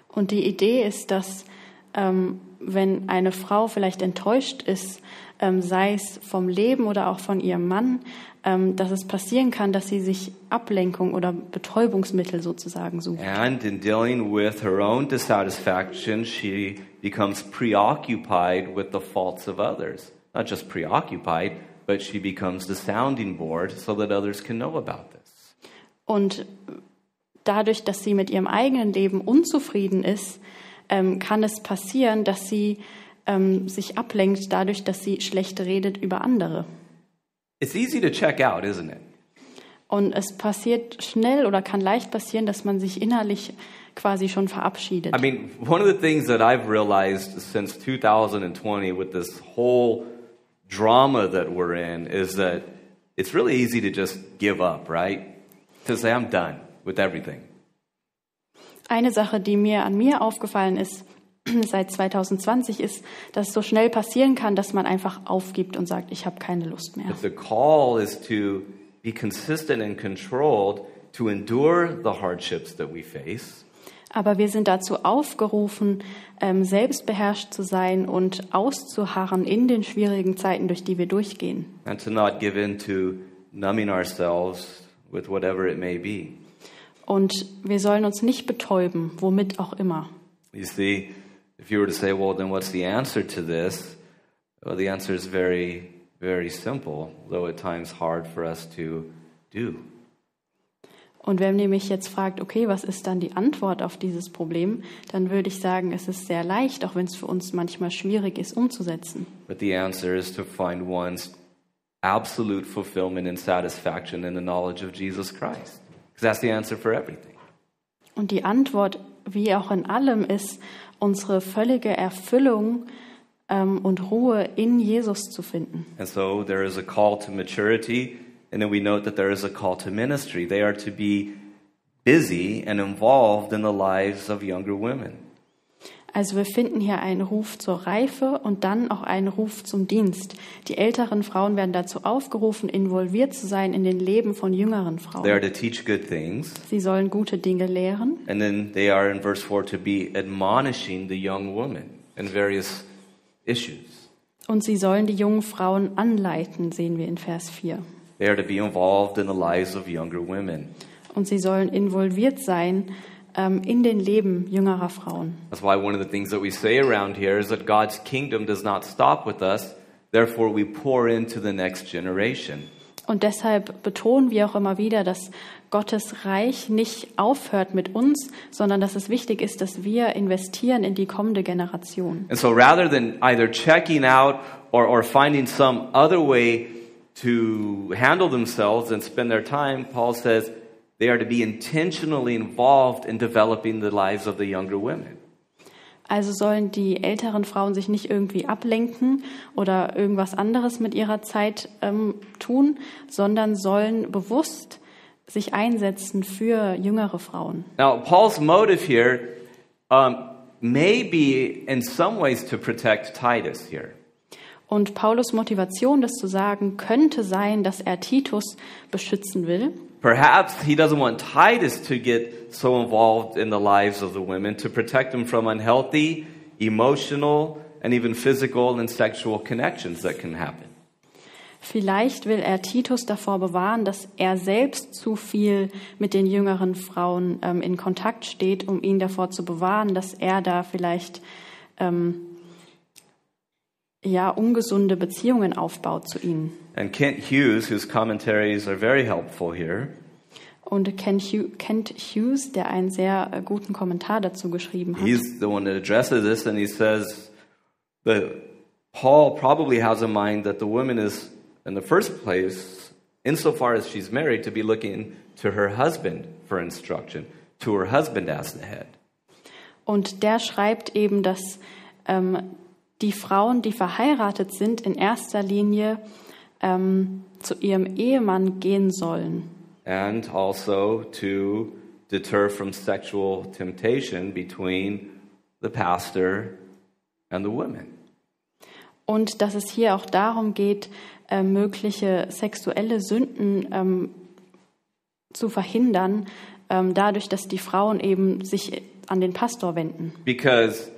[0.07, 1.45] Und die Idee ist, dass
[1.93, 5.01] ähm, wenn eine Frau vielleicht enttäuscht ist,
[5.39, 7.99] ähm, sei es vom Leben oder auch von ihrem Mann,
[8.43, 13.21] ähm, dass es passieren kann, dass sie sich Ablenkung oder Betäubungsmittel sozusagen sucht.
[13.21, 20.11] And in dealing with her own dissatisfaction, she becomes preoccupied with the faults of others.
[20.33, 21.53] Not just preoccupied,
[21.85, 25.55] but she becomes the sounding board so that others can know about this.
[26.05, 26.45] Und
[27.43, 30.39] dadurch, dass sie mit ihrem eigenen Leben unzufrieden ist,
[30.89, 32.77] ähm, kann es passieren, dass sie
[33.27, 36.65] ähm, sich ablenkt dadurch, dass sie schlecht redet über andere.
[37.59, 38.97] It's easy to check out, isn't it?
[39.87, 43.53] Und es passiert schnell oder kann leicht passieren, dass man sich innerlich
[43.95, 45.15] quasi schon verabschiedet.
[45.15, 50.05] I mean, one of the things that I've realized since 2020 with this whole
[50.69, 52.63] drama that we're in is that
[53.15, 55.21] it's really easy to just give up, right?
[55.87, 57.41] To say, I'm done with everything.
[58.89, 61.05] Eine Sache, die mir an mir aufgefallen ist
[61.67, 66.11] seit 2020, ist, dass es so schnell passieren kann, dass man einfach aufgibt und sagt,
[66.11, 67.07] ich habe keine Lust mehr.
[67.07, 68.61] But the call is to
[69.03, 70.81] be consistent and controlled
[71.13, 73.63] to endure the hardships that we face.
[74.13, 76.01] Aber wir sind dazu aufgerufen,
[76.39, 81.65] ähm, selbstbeherrscht zu sein und auszuharren in den schwierigen Zeiten, durch die wir durchgehen.
[81.85, 83.15] and to not give in to
[83.51, 86.29] numbing ourselves with whatever it may be.
[87.05, 90.09] Und wir sollen uns nicht betäuben, womit auch immer.
[90.53, 91.09] You see,
[91.59, 93.95] if you were to say, well, then what's the answer to this?
[94.63, 99.11] Well, the answer is very, very simple, though at times hard for us to
[99.51, 99.79] do.
[101.19, 104.83] Und wenn ihr mich jetzt fragt, okay, was ist dann die Antwort auf dieses Problem,
[105.11, 108.37] dann würde ich sagen, es ist sehr leicht, auch wenn es für uns manchmal schwierig
[108.37, 109.27] ist umzusetzen.
[109.45, 111.33] But the answer is to find one's
[112.01, 115.81] absolute fulfillment and satisfaction in the knowledge of Jesus Christ.
[116.13, 117.35] Because that's the answer for everything.
[118.15, 118.97] Und die Antwort,
[119.29, 120.61] wie auch in allem, ist,
[120.99, 122.85] unsere völlige Erfüllung
[123.49, 125.85] ähm, und Ruhe in Jesus zu finden.
[125.97, 128.17] And so there is a call to maturity,
[128.51, 130.47] and then we note that there is a call to ministry.
[130.47, 131.33] They are to be
[132.03, 135.26] busy and involved in the lives of younger women.
[136.17, 140.33] Also wir finden hier einen Ruf zur Reife und dann auch einen Ruf zum Dienst.
[140.67, 145.31] Die älteren Frauen werden dazu aufgerufen, involviert zu sein in den Leben von jüngeren They
[145.31, 145.41] are Frauen.
[145.41, 149.45] to teach good things, Sie sollen gute Dinge lehren and then they are in verse
[149.45, 151.83] 4 to be admonishing the young woman
[152.15, 152.83] in various
[153.45, 154.09] issues.
[154.47, 157.77] und sie sollen die jungen Frauen anleiten, sehen wir in Vers 4.
[158.17, 160.69] They are to be involved in the lives of younger women.
[161.13, 162.85] Und sie sollen involviert sein
[163.37, 165.35] ähm, in den Leben jüngerer Frauen.
[165.49, 168.45] That's why one of the things that we say around here is that God's kingdom
[168.45, 169.75] does not stop with us,
[170.11, 172.63] therefore, we pour into the next generation.
[173.05, 175.31] Und deshalb betonen wir auch immer wieder, dass
[175.69, 180.93] Gottes Reich nicht aufhört mit uns, sondern dass es wichtig ist, dass wir investieren in
[180.93, 182.25] die kommende Generation.
[182.29, 184.35] And so rather than either checking out
[184.71, 186.67] or, or finding some other way
[187.21, 190.51] to handle themselves and spend their time, Paul says
[190.99, 195.17] they are to be intentionally involved in developing the lives of the younger women.
[196.09, 199.23] Also sollen die älteren Frauen sich nicht irgendwie ablenken
[199.55, 202.77] oder irgendwas anderes mit ihrer Zeit ähm, tun,
[203.09, 204.79] sondern sollen bewusst
[205.27, 207.65] sich einsetzen für jüngere Frauen.
[207.77, 209.19] Now, Paul's motive here
[209.89, 210.15] um,
[210.61, 213.89] may be in some ways to protect Titus here.
[214.69, 218.57] Und Paulus Motivation, das zu sagen, könnte sein, dass er Titus
[218.91, 219.73] beschützen will.
[220.01, 224.55] Perhaps he doesn't want Titus to get so involved in the lives of the women
[224.57, 226.27] to protect them from unhealthy,
[226.59, 230.67] emotional, and even physical and sexual connections that can happen.
[231.59, 237.39] Vielleicht will er Titus davor bewahren, dass er selbst zu viel mit den jüngeren Frauen
[237.41, 241.21] ähm, in Kontakt steht, um ihn davor zu bewahren, dass er da vielleicht
[241.79, 242.21] ähm,
[244.03, 246.53] ja ungesunde Beziehungen aufbaut zu ihnen.
[246.77, 249.89] And Kent Hughes, whose commentaries are very helpful here,
[250.69, 255.63] Und Kent Hughes, der einen sehr äh, guten Kommentar dazu geschrieben hat, he's the one
[255.65, 257.31] that addresses this and he says
[258.03, 258.23] that
[258.91, 261.29] Paul probably has in mind that the woman is,
[261.65, 262.91] in the first place,
[263.23, 267.25] insofar as she's married, to be looking to her husband for instruction,
[267.59, 268.87] to her husband as the head.
[269.85, 271.59] Und der schreibt eben, dass
[272.07, 272.55] ähm,
[273.01, 275.99] die Frauen, die verheiratet sind, in erster Linie
[276.61, 279.49] ähm, zu ihrem Ehemann gehen sollen.
[279.85, 281.71] and also to
[282.09, 285.09] deter from sexual temptation between
[285.61, 286.57] the pastor
[287.31, 287.93] and the women.
[289.05, 290.89] Und dass es hier auch darum geht,
[291.29, 294.09] äh, mögliche sexuelle Sünden ähm,
[295.31, 296.25] zu verhindern,
[296.69, 300.13] ähm, dadurch, dass die Frauen eben sich an den Pastor wenden.
[300.25, 300.91] Because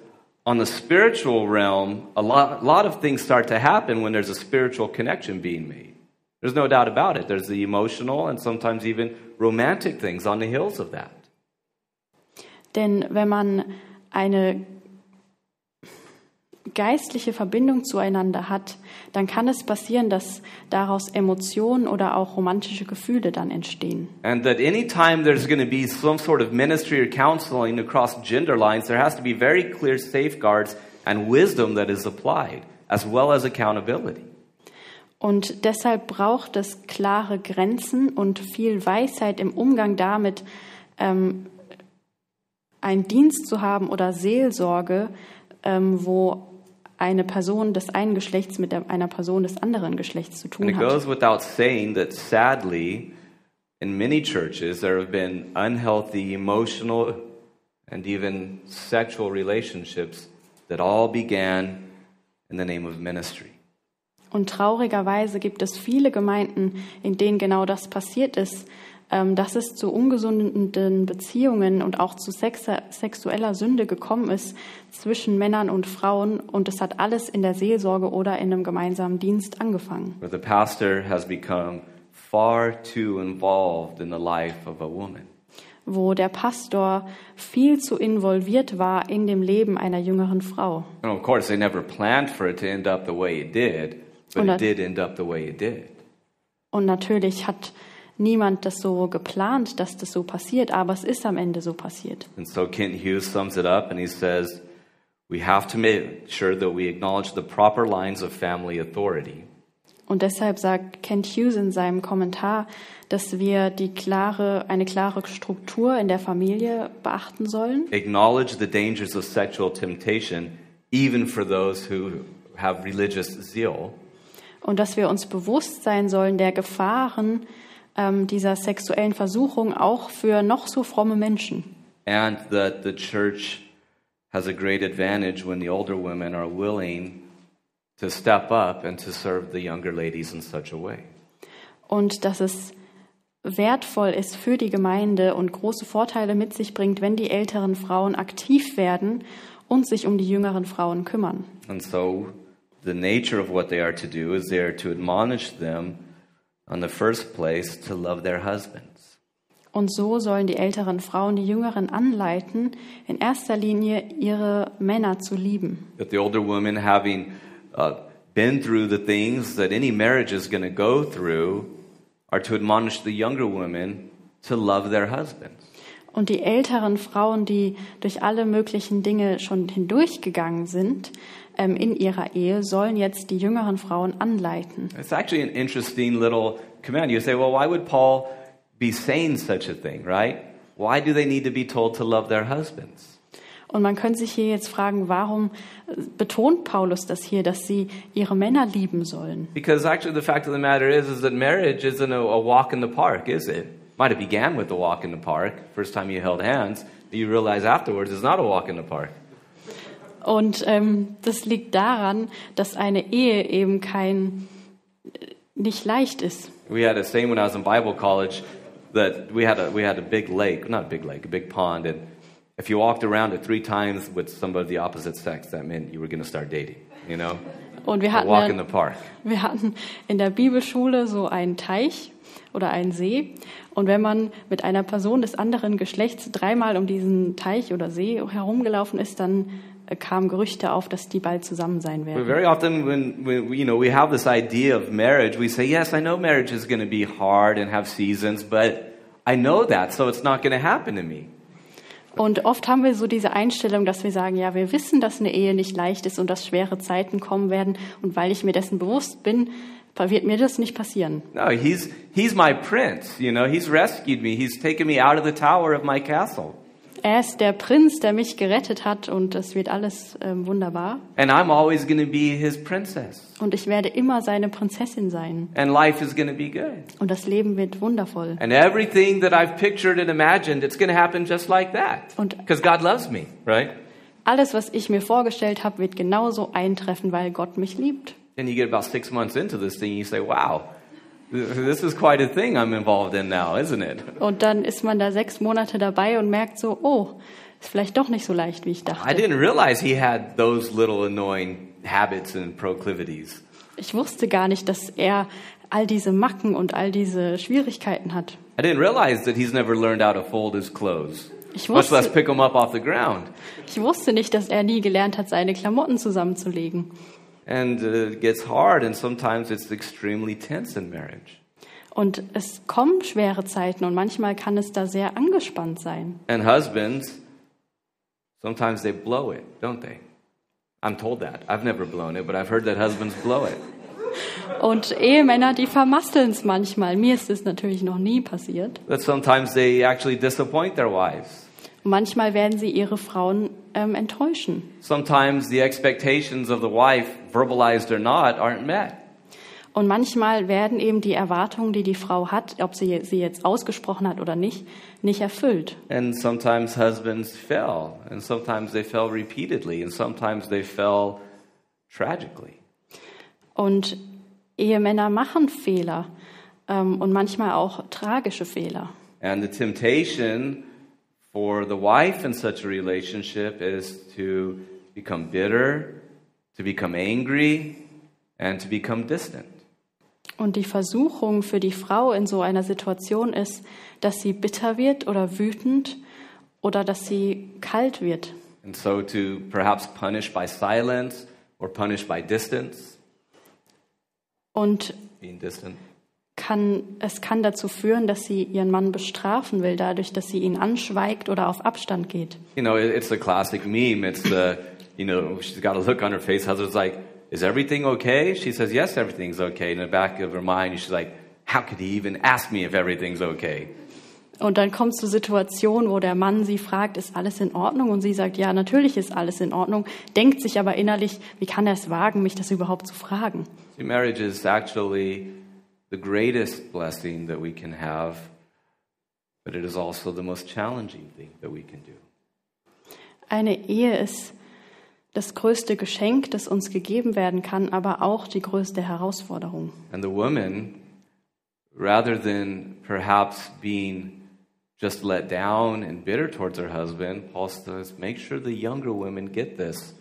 [0.46, 4.30] on the spiritual realm, a lot, a lot of things start to happen when there's
[4.30, 5.96] a spiritual connection being made.
[6.42, 7.28] There's no doubt about it.
[7.28, 11.12] There's the emotional and sometimes even romantic things on the heels of that.
[12.74, 13.76] Denn wenn man
[14.12, 14.66] eine
[16.74, 18.78] geistliche Verbindung zueinander hat,
[19.14, 24.08] dann kann es passieren, dass daraus Emotionen oder auch romantische Gefühle dann entstehen.
[24.24, 28.58] And that anytime there's going to be some sort of ministry or counseling across gender
[28.58, 33.32] lines, there has to be very clear safeguards and wisdom that is applied, as well
[33.32, 34.22] as accountability.
[35.20, 40.46] Und deshalb braucht es klare Grenzen und viel Weisheit im Umgang damit,
[40.98, 41.48] ähm,
[42.82, 45.10] einen Dienst zu haben oder Seelsorge,
[45.64, 46.49] ähm, wo
[47.00, 50.76] eine Person des einen Geschlechts mit einer Person des anderen Geschlechts zu And tun it
[50.76, 50.88] hat.
[50.90, 53.14] goes without saying that sadly,
[53.80, 57.16] in many churches, there have been unhealthy emotional
[57.90, 60.28] and even sexual relationships
[60.68, 61.86] that all began
[62.50, 63.48] in the name of ministry.
[64.32, 68.68] Und traurigerweise gibt es viele Gemeinden, in denen genau das passiert ist,
[69.10, 74.56] dass es zu ungesunden Beziehungen und auch zu sexueller Sünde gekommen ist
[74.92, 76.40] zwischen Männern und Frauen.
[76.40, 80.16] Und es hat alles in der Seelsorge oder in einem gemeinsamen Dienst angefangen.
[80.20, 85.24] where the pastor has become far too involved in the life of a woman.
[85.88, 90.84] wo der Pastor viel zu involviert war in dem Leben einer jüngeren Frau.
[91.02, 93.96] And of course, they never planned for it to end up the way it did,
[94.36, 95.86] but Und it das- did end up the way it did.
[96.70, 97.74] Und natürlich hat
[98.20, 102.28] niemand das so geplant, dass das so passiert, aber es ist am Ende so passiert.
[102.38, 104.62] And so Kent Hughes sums it up and he says,
[105.30, 109.44] We have to make sure that we acknowledge the proper lines of family authority.
[110.08, 112.66] Und deshalb sagt Kent Hughes in seinem Kommentar,
[113.10, 119.16] dass wir die klare, eine klare Struktur in der Familie beachten sollen Acknowledge the dangers
[119.16, 120.58] of sexual temptation,
[120.92, 123.92] even for those who have religious zeal.
[124.62, 127.46] und dass wir uns bewusst sein sollen der Gefahren
[128.00, 131.76] ähm, dieser sexuellen Versuchung auch für noch so fromme Menschen.
[132.06, 133.62] And that the church
[134.32, 137.22] has a great advantage when the older women are willing
[138.00, 141.00] to step up and to serve the younger ladies in such a way.
[141.88, 142.74] Und dass es
[143.44, 148.16] wertvoll ist für die Gemeinde und große Vorteile mit sich bringt, wenn die älteren Frauen
[148.16, 149.24] aktiv werden
[149.68, 151.44] und sich um die jüngeren Frauen kümmern.
[151.68, 152.28] And so,
[152.84, 155.96] the nature of what they are to do is they are to admonish them,
[156.70, 159.18] on the first place, to love their husbands.
[159.72, 162.72] Und so sollen die älteren Frauen die Jüngeren anleiten,
[163.08, 165.88] in erster Linie ihre Männer zu lieben.
[165.98, 167.34] That the older women, having
[167.78, 167.94] uh,
[168.34, 171.66] been through the things that any marriage is going to go through,
[172.30, 174.10] are to admonish the younger women
[174.48, 175.66] to love their husbands.
[176.12, 181.12] Und die älteren Frauen, die durch alle möglichen Dinge schon hindurchgegangen sind
[181.60, 184.90] ähm, in ihrer Ehe, sollen jetzt die jüngeren Frauen anleiten.
[184.98, 187.12] It's actually an interesting little command.
[187.12, 188.28] You say, well, why would Paul
[188.80, 190.38] be saying such a thing, right?
[190.78, 193.20] Why do they need to be told to love their husbands?
[193.72, 195.52] Und man könnte sich hier jetzt fragen, warum
[195.86, 199.48] äh, betont Paulus das hier, dass sie ihre Männer lieben sollen?
[199.54, 202.74] Because actually, the fact of the matter is, is that marriage isn't a, a walk
[202.74, 203.68] in the park, is it?
[204.00, 207.20] Might have began with a walk in the park, first time you held hands, but
[207.20, 209.12] you realize afterwards it's not a walk in the park.
[210.24, 214.48] Und ähm, das liegt daran, dass eine Ehe eben kein
[215.20, 216.52] äh, nicht leicht ist.
[216.70, 218.44] We had a saying when I was in Bible college
[218.94, 221.50] that we had a we had a big lake, not a big lake, a big
[221.50, 221.96] pond, and
[222.60, 225.94] if you walked around it three times with somebody of the opposite sex, that meant
[225.94, 226.76] you were going to start dating.
[227.08, 227.38] You know,
[227.86, 228.94] Und wir a hatten, walk in the park.
[229.24, 229.74] wir hatten
[230.08, 232.12] in der Bibelschule so einen Teich
[232.54, 233.34] oder einen See.
[233.74, 238.22] Und wenn man mit einer Person des anderen Geschlechts dreimal um diesen Teich oder See
[238.30, 239.50] herumgelaufen ist, dann
[239.96, 242.26] kamen Gerüchte auf, dass die bald zusammen sein werden.
[242.26, 245.94] very often, when, when you know we have this idea of marriage, we say, "Yes,
[245.94, 248.76] I know marriage is going to be hard and have seasons, but
[249.28, 251.26] I know that, so it's not going to happen to me."
[252.16, 255.34] Und oft haben wir so diese Einstellung, dass wir sagen, ja, wir wissen, dass eine
[255.34, 257.78] Ehe nicht leicht ist und dass schwere Zeiten kommen werden.
[258.02, 259.52] Und weil ich mir dessen bewusst bin,
[259.96, 261.22] wird mir das nicht passieren.
[261.34, 263.22] No, he's he's my prince.
[263.22, 264.30] You know, he's rescued me.
[264.30, 266.54] He's taken me out of the tower of my castle.
[267.02, 271.00] Er ist der Prinz, der mich gerettet hat und es wird alles ähm, wunderbar.
[271.18, 273.26] And I'm always going to be his princess.
[273.40, 275.50] Und ich werde immer seine Prinzessin sein.
[275.56, 276.72] And life is going to be good.
[277.00, 278.38] Und das Leben wird wundervoll.
[278.40, 282.02] And everything that I've pictured and imagined, it's going to happen just like that.
[282.18, 283.70] Und- Because God loves me, right?
[284.26, 288.14] Alles, was ich mir vorgestellt habe, wird genauso eintreffen, weil Gott mich liebt.
[288.36, 290.62] Then you get about six months into this thing, you say, wow,
[291.32, 294.04] this is quite a thing I'm involved in now, isn't it?
[294.20, 297.20] Und dann ist man da sechs Monate dabei und merkt so, oh,
[297.62, 299.10] ist vielleicht doch nicht so leicht, wie ich I dachte.
[299.16, 303.44] didn't realize he had those little annoying habits and proclivities.
[303.78, 305.28] Ich wusste gar nicht, dass er
[305.70, 308.38] all diese Macken und all diese Schwierigkeiten hat.
[308.60, 312.06] I didn't realize that he's never learned how to fold his clothes, Ich much less
[312.06, 313.28] wusste, pick them up off the ground.
[313.68, 316.92] ich wusste nicht, dass er nie gelernt hat, seine Klamotten zusammenzulegen.
[317.50, 321.40] And uh, it gets hard, and sometimes it's extremely tense in marriage.
[321.90, 326.20] Und es kommen schwere Zeiten und manchmal kann es da sehr angespannt sein.
[326.28, 327.20] And husbands,
[328.44, 330.00] sometimes they blow it, don't they?
[330.84, 331.42] I'm told that.
[331.50, 333.58] I've never blown it, but I've heard that husbands blow it.
[334.62, 336.98] Und Ehemänner, die vermasteln es manchmal.
[336.98, 338.80] Mir ist es natürlich noch nie passiert.
[338.88, 341.49] That sometimes they actually disappoint their wives.
[341.84, 344.64] Manchmal werden sie ihre Frauen ähm, enttäuschen.
[344.82, 348.94] Sometimes the expectations of the wife, verbalized or not, aren't met.
[349.74, 354.08] Und manchmal werden eben die Erwartungen, die die Frau hat, ob sie sie jetzt ausgesprochen
[354.08, 354.68] hat oder nicht,
[355.02, 355.78] nicht erfüllt.
[355.90, 361.18] And sometimes husbands fell, and sometimes they fell repeatedly, and sometimes they fell
[361.96, 362.56] tragically.
[363.54, 363.98] Und
[364.58, 366.08] Ehemänner machen Fehler
[366.68, 368.90] ähm, und manchmal auch tragische Fehler.
[369.22, 370.64] And the temptation
[371.40, 374.60] for the wife in such a relationship is to
[374.94, 376.02] become bitter,
[376.58, 377.78] to become angry,
[378.38, 379.46] and to become distant.
[380.38, 383.64] Und die Versuchung für die Frau in so einer Situation ist,
[384.02, 385.96] dass sie bitter wird oder wütend
[386.62, 388.34] oder dass sie kalt wird.
[388.66, 391.26] And so to perhaps punish by silence
[391.58, 392.98] or punish by distance,
[394.52, 395.78] Und being distant.
[396.50, 400.58] Kann, es kann dazu führen, dass sie ihren Mann bestrafen will, dadurch, dass sie ihn
[400.58, 402.38] anschweigt oder auf Abstand geht.
[402.56, 404.08] You know, it- it's a classic meme.
[404.08, 404.56] It's the,
[404.98, 406.48] you know, she's got a look on her face.
[406.48, 406.96] Husband's like,
[407.30, 408.34] is everything okay?
[408.36, 409.72] She says, yes, everything's okay.
[409.72, 411.12] In the back of her mind, she's like,
[411.46, 413.68] how could he even ask me if everything's okay?
[414.40, 417.90] Und dann kommt es zur Situation, wo der Mann sie fragt, ist alles in Ordnung?
[417.92, 419.86] Und sie sagt, ja, natürlich ist alles in Ordnung,
[420.16, 423.44] denkt sich aber innerlich, wie kann er es wagen, mich das überhaupt zu fragen?
[423.78, 425.28] See, marriage is actually
[425.90, 428.18] the greatest blessing that we can have,
[429.44, 431.94] but it is also the most challenging thing that we can do.
[433.30, 434.34] Eine Ehe ist
[435.14, 439.72] das größte Geschenk, das uns gegeben werden kann, aber auch die größte Herausforderung.
[439.92, 440.76] And the woman,
[441.76, 444.20] rather than perhaps being
[444.80, 449.32] just let down and bitter towards her husband, Paul says, make sure the younger women
[449.32, 449.94] get this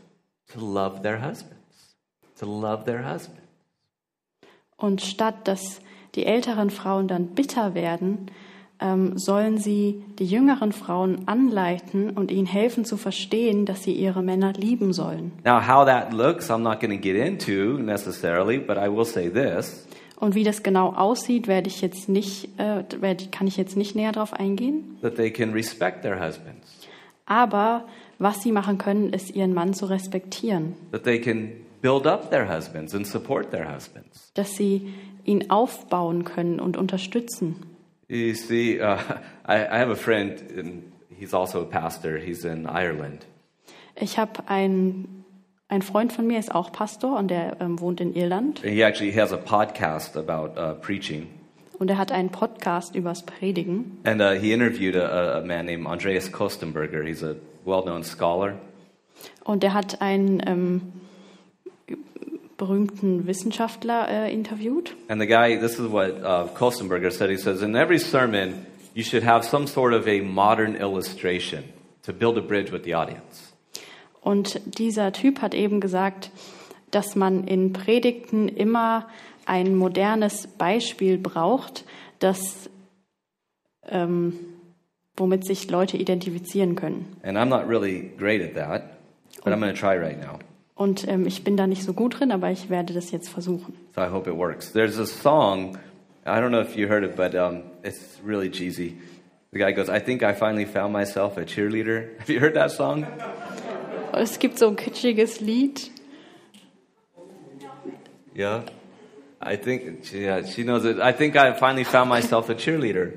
[0.52, 1.96] to love their husbands.
[2.38, 3.47] To love their husbands.
[4.78, 5.80] Und statt dass
[6.14, 8.30] die älteren Frauen dann bitter werden,
[8.80, 14.22] ähm, sollen sie die jüngeren Frauen anleiten und ihnen helfen zu verstehen, dass sie ihre
[14.22, 15.32] Männer lieben sollen.
[15.44, 19.28] Now, how that looks, I'm not going to get into necessarily, but I will say
[19.28, 19.84] this.
[20.16, 23.94] Und wie das genau aussieht, werde ich jetzt nicht, äh, werde, kann ich jetzt nicht
[23.96, 24.96] näher darauf eingehen.
[25.02, 26.68] that they can respect their husbands,
[27.26, 27.84] Aber
[28.18, 31.50] was sie machen können, ist ihren Mann zu respektieren, that they can
[31.80, 34.30] build up their husbands and support their husbands.
[34.34, 34.92] dass sie
[35.24, 37.56] ihn aufbauen können und unterstützen.
[38.08, 38.96] You see, uh,
[39.46, 42.18] I, I have a friend, and he's also a pastor.
[42.18, 43.26] He's in Ireland.
[44.00, 45.24] Ich habe einen,
[45.68, 48.62] ein Freund von mir, ist auch Pastor und der ähm, wohnt in Irland.
[48.64, 51.26] And he actually has a podcast about uh, preaching.
[51.78, 53.98] Und er hat einen Podcast übers Predigen.
[54.04, 57.04] And uh, he interviewed a, a man named Andreas Kostenberger.
[57.04, 58.54] He's a well known scholar.
[59.44, 60.82] Und er hat einen ähm,
[62.56, 64.94] berühmten Wissenschaftler äh, interviewt.
[65.08, 67.30] And the guy, this is what uh, Kostenberger said.
[67.30, 71.64] He says, In every sermon, you should have some sort of a modern illustration
[72.02, 73.52] to build a bridge with the audience.
[74.20, 76.30] Und dieser Typ hat eben gesagt,
[76.90, 79.08] dass man in Predigten immer
[79.46, 81.84] ein modernes Beispiel braucht,
[82.18, 82.68] das,
[83.88, 84.34] ähm,
[85.16, 87.16] womit sich Leute identifizieren können.
[87.22, 88.98] And I'm not really great at that,
[89.44, 90.38] but I'm going to try right now.
[90.78, 93.74] Und ähm, ich bin da nicht so gut drin, aber ich werde das jetzt versuchen.
[93.96, 94.70] So I hope it works.
[94.70, 95.76] There's a song,
[96.24, 98.96] I don't know if you heard it, but um, it's really cheesy.
[99.50, 102.16] The guy goes, I think I finally found myself a cheerleader.
[102.20, 103.06] Have you heard that song?
[104.12, 105.90] Es gibt so ein kitschiges Lied.
[108.34, 108.62] Yeah.
[109.40, 110.98] I think, yeah, she knows it.
[111.00, 113.14] I think I finally found myself a cheerleader.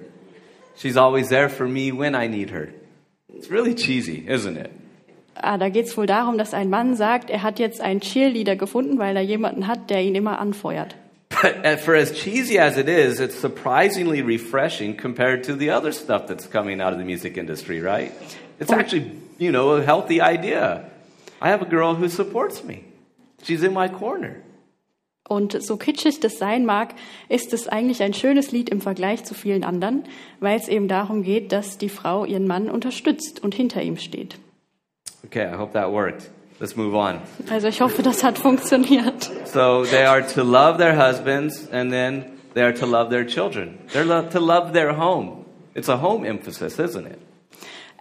[0.76, 2.74] She's always there for me when I need her.
[3.34, 4.72] It's really cheesy, isn't it?
[5.36, 8.56] Ah, da geht es wohl darum, dass ein Mann sagt, er hat jetzt einen Cheerleader
[8.56, 10.96] gefunden, weil er jemanden hat, der ihn immer anfeuert.
[11.30, 15.94] But uh, for as cheesy as it is, it's surprisingly refreshing compared to the other
[15.94, 18.12] stuff that's coming out of the music industry, right?
[18.60, 20.86] It's actually, you know, a healthy idea.
[21.42, 22.84] I have a girl who supports me.
[23.44, 24.36] She's in my corner.
[25.28, 26.94] Und so kitschig das sein mag,
[27.30, 30.04] ist es eigentlich ein schönes Lied im Vergleich zu vielen anderen,
[30.42, 34.38] weil es eben darum geht, dass die Frau ihren Mann unterstützt und hinter ihm steht.
[35.26, 36.30] Okay, I hope that worked.
[36.60, 37.20] Let's move on.
[37.50, 39.32] Also ich hoffe, das hat funktioniert.
[39.46, 43.80] So they are to love their husbands and then they are to love their children.
[43.94, 45.46] They're lo- to love their home.
[45.74, 47.18] It's a home emphasis, isn't it?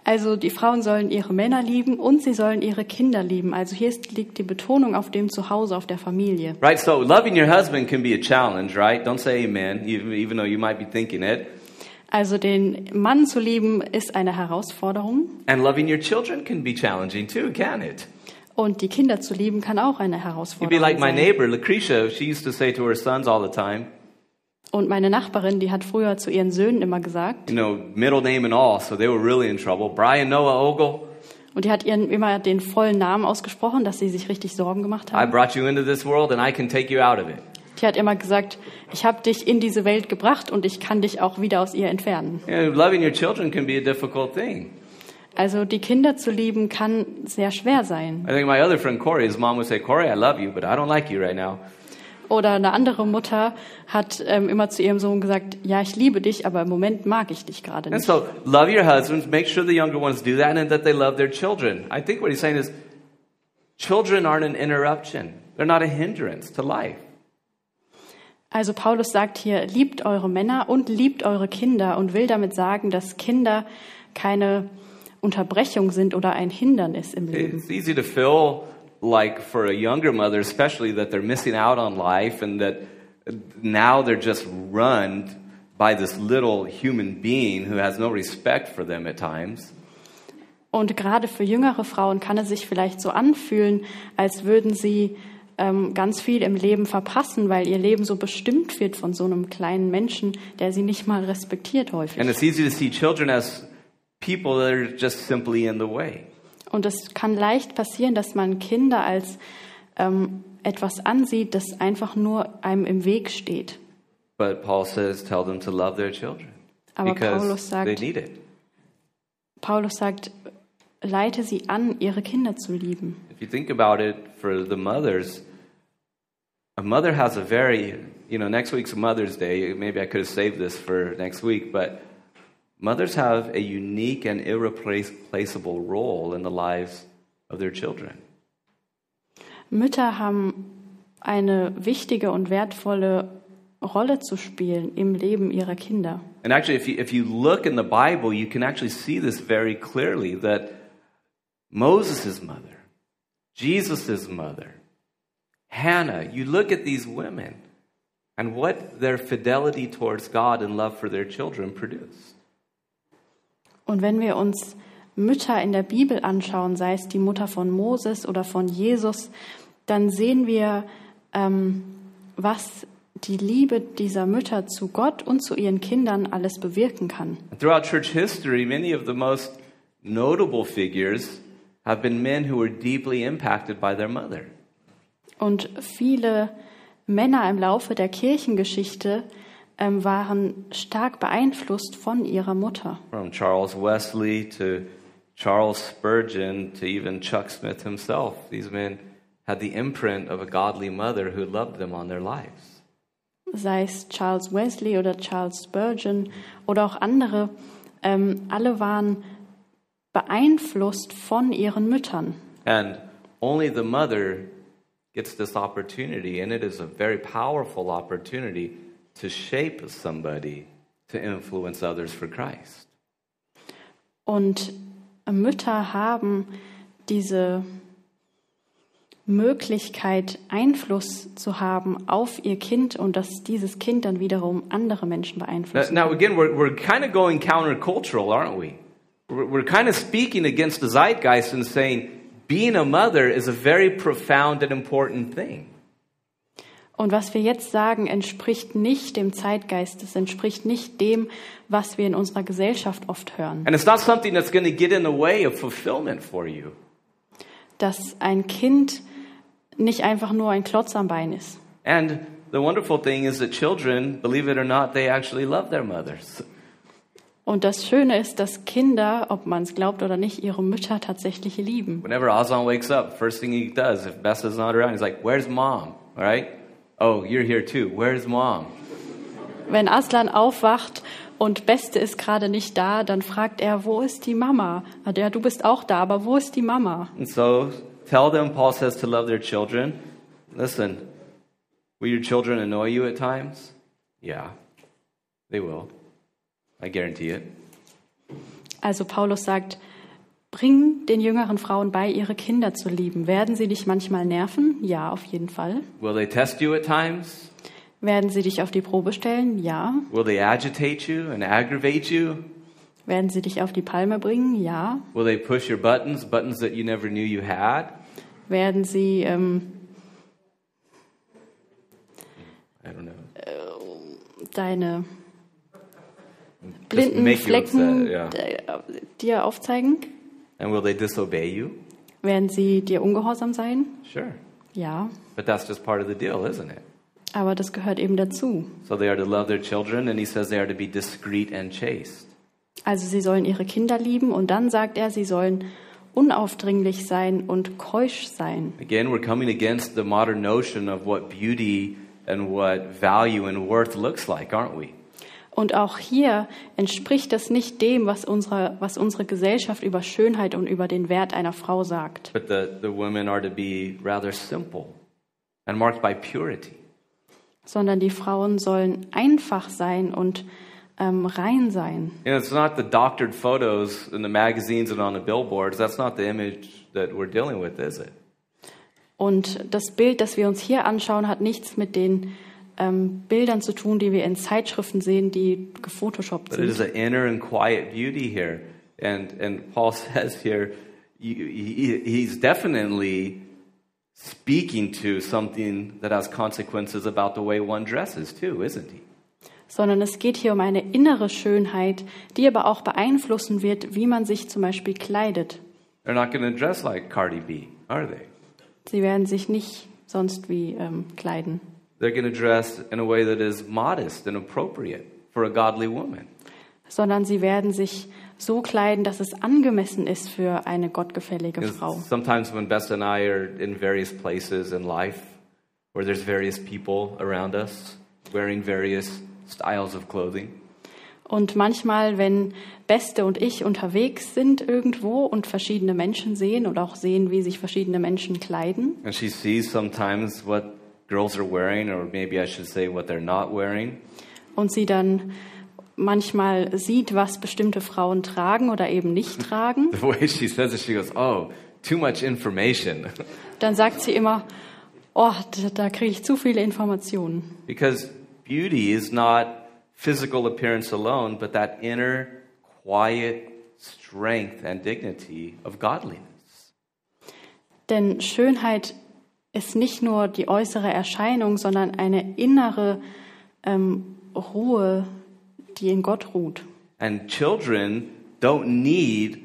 [0.03, 3.53] Also die Frauen sollen ihre Männer lieben und sie sollen ihre Kinder lieben.
[3.53, 6.55] Also hier ist, liegt die Betonung auf dem Zuhause, auf der Familie.
[6.61, 6.79] Right?
[6.79, 9.05] So loving your husband can be a challenge, right?
[9.05, 11.47] Don't say amen, even, even though you might be thinking it.
[12.11, 17.27] Also den Mann zu lieben ist eine Herausforderung And loving your children can be challenging
[17.27, 18.07] too, can it?
[18.53, 21.15] und die Kinder zu lieben kann auch eine You'd be Herausforderung like my sein.
[21.15, 22.09] neighbor, Lucretia.
[22.09, 23.85] She used to say to her sons all the time,
[24.71, 28.45] Und meine Nachbarin, die hat früher zu ihren Söhnen immer gesagt, you know, middle name
[28.45, 29.89] and all, so they were really in trouble.
[29.89, 30.99] Brian Noah Ogle,
[31.55, 35.09] und die hat ihren immer den vollen Namen ausgesprochen, dass sie sich richtig Sorgen gemacht
[35.11, 35.31] I haben.
[35.31, 37.35] brought you into this world and I can take you out of it.
[37.81, 38.57] Die hat immer gesagt,
[38.93, 41.87] ich habe dich in diese Welt gebracht und ich kann dich auch wieder aus ihr
[41.87, 42.41] entfernen.
[42.47, 44.71] Loving your children can be a difficult thing.
[45.35, 48.25] Also die Kinder zu lieben kann sehr schwer sein.
[48.29, 50.63] I think my other friend Corey, his mom would say, Corey, I love you, but
[50.63, 51.57] I don't like you right now.
[52.27, 53.53] Oder eine andere Mutter
[53.87, 57.29] hat ähm, immer zu ihrem Sohn gesagt, ja, ich liebe dich, aber im Moment mag
[57.31, 58.05] ich dich gerade And nicht.
[58.05, 61.17] so, love your husbands, make sure the younger ones do that, and that they love
[61.17, 61.85] their children.
[61.91, 62.71] I think what he's saying is,
[63.77, 66.95] children aren't an interruption, they're not a hindrance to life.
[68.51, 72.89] Also Paulus sagt hier, liebt eure Männer und liebt eure Kinder und will damit sagen,
[72.89, 73.65] dass Kinder
[74.13, 74.69] keine
[75.21, 77.59] Unterbrechung sind oder ein Hindernis im Leben.
[77.59, 78.63] It's easy to feel
[79.01, 82.81] like for a younger mother, especially, that they're missing out on life and that
[83.61, 85.29] now they're just run
[85.77, 89.73] by this little human being who has no respect for them at times.
[90.71, 93.85] Und gerade für jüngere Frauen kann es sich vielleicht so anfühlen,
[94.17, 95.17] als würden sie
[95.57, 99.49] ähm, ganz viel im Leben verpassen, weil ihr Leben so bestimmt wird von so einem
[99.49, 102.19] kleinen Menschen, der sie nicht mal respektiert häufig.
[102.19, 103.65] And it's easy to see children as
[104.19, 106.21] people that are just simply in the way.
[106.71, 109.37] Und es kann leicht passieren, dass man Kinder als
[109.97, 113.77] ähm, etwas ansieht, das einfach nur einem im Weg steht.
[114.37, 116.47] But Paul says, tell them to love their children
[116.95, 118.31] Aber Paulus they sagt, need it.
[119.61, 120.31] Paulus sagt,
[121.01, 123.17] leite sie an, ihre Kinder zu lieben.
[123.41, 125.41] If you think about it, for the mothers,
[126.77, 127.97] a mother has a very,
[128.29, 129.73] you know, next week's Mother's Day.
[129.73, 132.03] Maybe I could have saved this for next week, but
[132.79, 137.07] mothers have a unique and irreplaceable role in the lives
[137.49, 138.19] of their children.
[139.71, 143.27] Mütter haben eine wichtige und wertvolle
[143.81, 146.21] Rolle zu spielen im Leben ihrer Kinder.
[146.43, 149.39] And actually, if you, if you look in the Bible, you can actually see this
[149.39, 150.73] very clearly that
[151.71, 152.80] Moses' mother,
[153.55, 154.75] Jesus' mother,
[155.69, 157.55] Hannah, you look at these women
[158.37, 162.35] and what their fidelity towards God and love for their children produced.
[163.85, 164.75] Und wenn wir uns
[165.15, 169.29] Mütter in der Bibel anschauen, sei es die Mutter von Moses oder von Jesus,
[169.85, 170.85] dann sehen wir,
[171.33, 171.83] ähm,
[172.37, 177.37] was die Liebe dieser Mütter zu Gott und zu ihren Kindern alles bewirken kann.
[177.59, 179.51] Throughout church history, many of the most
[180.01, 181.39] notable figures
[181.91, 184.45] have been men who were deeply impacted by their mother.
[185.39, 186.49] Und viele
[187.05, 189.23] Männer im Laufe der Kirchengeschichte
[189.77, 192.99] ähm, waren stark beeinflusst von ihrer Mutter.
[193.09, 194.85] From Charles Wesley to
[195.35, 198.99] Charles Spurgeon to even Chuck Smith himself, these men
[199.47, 202.81] had the imprint of a godly mother who loved them on their lives.
[203.53, 206.29] sei es Charles Wesley oder Charles Spurgeon
[206.65, 207.49] oder auch andere,
[208.01, 209.23] ähm, alle waren
[210.13, 212.35] beeinflusst von ihren Müttern.
[212.65, 212.97] And
[213.41, 214.45] only the mother
[215.13, 218.77] gets this opportunity, and it is a very powerful opportunity
[219.19, 220.65] to shape somebody
[221.09, 222.87] to influence others for Christ.
[224.25, 224.73] Und
[225.29, 226.47] Mütter haben
[227.09, 227.63] diese
[229.25, 235.39] Möglichkeit, Einfluss zu haben auf ihr Kind und dass dieses Kind dann wiederum andere Menschen
[235.39, 235.91] Now, beeinflusst.
[235.91, 238.75] now again, we're, we're kind of going countercultural, aren't we?
[239.31, 242.09] We're, kind of speaking against the zeitgeist and saying
[242.47, 245.67] being a mother is a very profound and important thing.
[246.97, 251.29] Und was wir jetzt sagen, entspricht nicht dem Zeitgeist, es entspricht nicht dem,
[251.69, 253.63] was wir in unserer Gesellschaft oft hören.
[253.65, 256.71] And it's not something that's going to get in the way of fulfillment for you.
[257.77, 259.01] Dass ein Kind
[259.77, 261.57] nicht einfach nur ein Klotz am Bein ist.
[261.85, 262.19] And
[262.51, 266.43] the wonderful thing is that children, believe it or not, they actually love their mothers.
[267.51, 271.57] Und das Schöne ist, dass Kinder, ob man es glaubt oder nicht, ihre Mütter tatsächlich
[271.57, 272.01] lieben.
[272.01, 275.49] Whenever Ozan wakes up, first thing he does, if Bessa's not around, he's like, Where's
[275.49, 275.95] mom?
[276.15, 276.47] All right?
[276.97, 277.91] Oh, you're here too.
[277.93, 278.67] Where's mom?
[279.69, 281.03] Wenn Aslan aufwacht
[281.39, 284.85] und Beste ist gerade nicht da, dann fragt er, wo ist die Mama?
[285.03, 287.09] Ah, Ja, du bist auch da, aber wo ist die Mama?
[287.17, 287.69] And so
[288.09, 289.99] tell them, Paul says, to love their children.
[290.55, 290.99] Listen,
[291.99, 293.73] will your children annoy you at times?
[294.21, 294.51] Yeah,
[295.49, 295.89] they will.
[296.83, 297.43] I guarantee it.
[298.81, 299.77] Also Paulus sagt,
[300.49, 303.27] bring den jüngeren Frauen bei, ihre Kinder zu lieben.
[303.27, 304.77] Werden sie dich manchmal nerven?
[304.81, 305.81] Ja, auf jeden Fall.
[305.99, 307.51] Will they test you at times?
[308.01, 309.59] Werden sie dich auf die Probe stellen?
[309.63, 309.93] Ja.
[310.11, 312.35] Will they agitate you and aggravate you?
[313.05, 314.55] Werden sie dich auf die Palme bringen?
[314.55, 314.99] Ja.
[315.13, 317.93] Will they push your buttons, buttons that you never knew you had?
[318.49, 319.71] Werden sie ähm,
[322.83, 323.11] I don't know.
[324.53, 325.05] deine
[326.89, 328.29] blinden you Flecken yeah.
[328.33, 328.57] äh,
[329.21, 329.97] dir aufzeigen?
[330.59, 331.71] And will they disobey you?
[332.21, 333.85] Werden sie dir ungehorsam sein?
[334.11, 334.33] Sure.
[334.73, 335.09] Ja.
[335.35, 336.81] But that's just part of the deal, isn't it?
[337.33, 338.65] Aber das gehört eben dazu.
[338.87, 341.53] So they are to love their children, and he says they are to be discreet
[341.53, 342.27] and chaste.
[342.83, 345.65] Also sie sollen ihre Kinder lieben und dann sagt er, sie sollen
[346.13, 348.73] unaufdringlich sein und keusch sein.
[348.81, 351.95] Again, we're coming against the modern notion of what beauty
[352.25, 354.89] and what value and worth looks like, aren't we?
[355.53, 356.47] Und auch hier
[356.77, 361.33] entspricht das nicht dem, was unsere, was unsere Gesellschaft über Schönheit und über den Wert
[361.33, 364.85] einer Frau sagt, But the, the women are to be rather simple
[365.65, 366.71] and marked by purity.
[367.65, 370.45] sondern die Frauen sollen einfach sein und
[370.99, 372.11] ähm, rein sein.
[372.25, 375.77] You know, it's not the doctored photos in the magazines and on the billboards.
[375.77, 378.11] That's not the image that we're dealing with, is it?
[379.17, 382.35] Und das Bild, das wir uns hier anschauen, hat nichts mit den
[382.77, 386.91] ähm, Bildern zu tun, die wir in Zeitschriften sehen, die gefotoshoppt But it is sind.
[386.91, 388.61] an inner and quiet beauty here.
[389.01, 390.71] And, and Paul says here,
[391.19, 393.41] he, he's definitely
[394.13, 399.01] speaking to something that has consequences about the way one dresses, too, isn't he?
[399.67, 402.03] Sondern es geht hier um eine innere Schönheit,
[402.35, 405.59] die aber auch beeinflussen wird, wie man sich zum Beispiel kleidet.
[406.05, 408.21] They're not going to dress like Cardi B, are they?
[408.89, 411.61] Sie werden sich nicht sonst wie ähm, kleiden,
[412.01, 415.87] They're going to dress in a way that is modest and appropriate for a godly
[415.87, 416.27] woman.
[416.89, 421.93] sondern sie werden sich so kleiden, dass es angemessen ist für eine gottgefällige Frau.
[422.09, 425.19] Sometimes when Bess and I are in various places in life
[425.93, 427.97] where there's various people around us
[428.33, 430.49] wearing various styles of clothing,
[431.23, 432.53] Und manchmal, wenn
[432.87, 437.57] Beste und ich unterwegs sind irgendwo und verschiedene Menschen sehen und auch sehen, wie sich
[437.57, 440.63] verschiedene Menschen kleiden, and she sees sometimes what
[441.11, 443.97] girls are wearing, or maybe I should say what they're not wearing,
[444.55, 445.33] und sie dann
[445.97, 450.79] manchmal sieht, was bestimmte Frauen tragen oder eben nicht tragen, The way she says it,
[450.79, 451.51] she goes, Oh,
[451.83, 453.07] too much information.
[453.59, 454.45] dann sagt sie immer,
[455.13, 457.43] oh, da, da kriege ich zu viele Informationen.
[457.67, 458.09] because
[458.45, 459.47] beauty is not
[459.93, 462.27] physical appearance alone, but that inner,
[462.83, 466.21] quiet strength and dignity of godliness.
[467.89, 468.93] Denn Schönheit
[469.53, 473.01] ist nicht nur die äußere Erscheinung, sondern eine innere
[473.63, 475.07] ähm, Ruhe,
[475.77, 476.63] die in Gott ruht.
[476.99, 479.39] And children don't need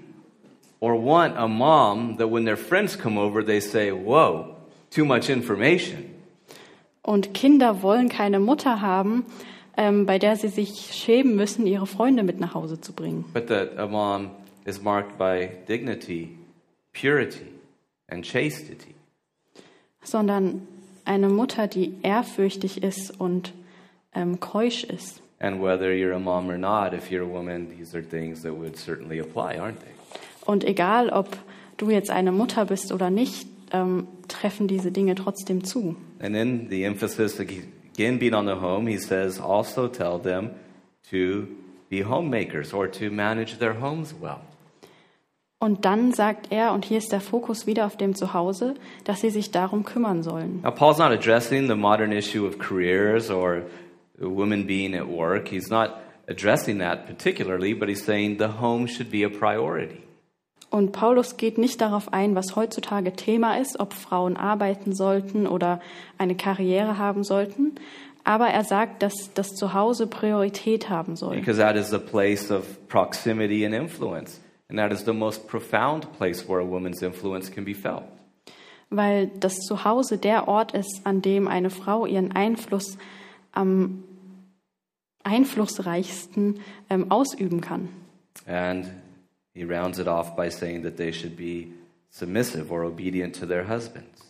[0.80, 4.56] or want a mom that when their friends come over, they say, Whoa,
[4.90, 6.04] too much information.
[7.02, 9.24] Und Kinder wollen keine Mutter haben,
[9.76, 13.24] ähm, bei der sie sich schämen müssen, ihre Freunde mit nach Hause zu bringen.
[13.32, 14.30] But that a mom
[14.64, 16.36] is marked by dignity,
[16.92, 17.46] purity,
[18.08, 18.95] and chastity.
[20.06, 20.66] Sondern
[21.04, 23.52] eine Mutter, die ehrfürchtig ist und
[24.14, 25.20] ähm, keusch ist.
[25.38, 28.56] And whether you're a mom or not, if you're a woman, these are things that
[28.56, 29.92] would certainly apply, aren't they?
[30.46, 31.36] Und egal, ob
[31.76, 35.96] du jetzt eine Mutter bist oder nicht, ähm, treffen diese Dinge trotzdem zu.
[36.20, 40.50] And then the emphasis again being on the home, he says, also tell them
[41.10, 41.46] to
[41.90, 44.40] be homemakers or to manage their homes well.
[45.58, 49.30] Und dann sagt er, und hier ist der Fokus wieder auf dem Zuhause, dass sie
[49.30, 50.60] sich darum kümmern sollen.
[50.62, 53.62] Now, Paul's not addressing the modern issue of careers or
[54.18, 55.48] women being at work.
[55.48, 55.94] He's not
[56.28, 60.02] addressing that particularly, but he's saying the home should be a priority.
[60.68, 65.80] Und Paulus geht nicht darauf ein, was heutzutage Thema ist, ob Frauen arbeiten sollten oder
[66.18, 67.76] eine Karriere haben sollten.
[68.24, 71.36] Aber er sagt, dass das Zuhause Priorität haben soll.
[71.36, 74.40] Because that is the place of proximity and influence.
[74.68, 78.04] And that is the most profound place where a woman's influence can be felt.
[78.90, 82.98] Weil das Zuhause der Ort ist, an dem eine Frau ihren Einfluss
[83.52, 84.04] am
[85.24, 87.88] einflussreichsten ähm, ausüben kann.
[88.46, 88.90] And
[89.54, 91.72] he rounds it off by saying that they should be
[92.10, 94.25] submissive or obedient to their husbands.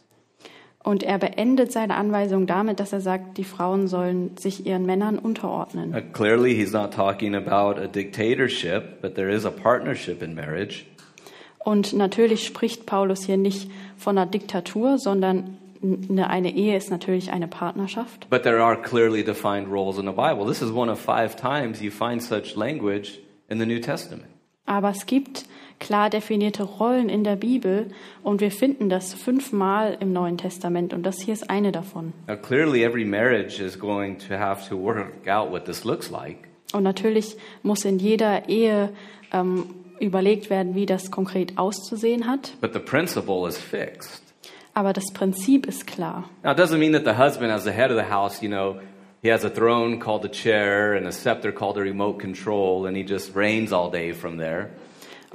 [0.87, 5.19] Und er beendet seine Anweisung damit, dass er sagt, die Frauen sollen sich ihren Männern
[5.19, 5.93] unterordnen.
[5.93, 10.85] Uh, clearly, he's not talking about a dictatorship, but there is a partnership in marriage.
[11.59, 17.33] Und natürlich spricht Paulus hier nicht von einer Diktatur, sondern eine, eine Ehe ist natürlich
[17.33, 18.31] eine Partnerschaft.
[18.31, 20.47] But there are clearly defined roles in the Bible.
[20.47, 23.19] This is one of five times you find such language
[23.49, 24.29] in the New Testament.
[24.67, 25.47] Aber es gibt
[25.79, 27.89] klar definierte Rollen in der Bibel
[28.23, 32.13] und wir finden das fünfmal im Neuen Testament und das hier ist eine davon.
[32.27, 36.39] Now, clearly, every marriage is going to have to work out what this looks like.
[36.73, 38.91] Und natürlich muss in jeder Ehe
[39.33, 39.67] ähm,
[40.01, 42.55] überlegt werden, wie das konkret auszusehen hat.
[42.61, 44.23] But the principle is fixed.
[44.75, 46.29] Aber das Prinzip ist klar.
[46.43, 48.77] Now, it doesn't mean that the husband, as the head of the house, you know,
[49.23, 52.97] he has a throne called a chair and a scepter called a remote control, and
[52.97, 54.71] he just reigns all day from there.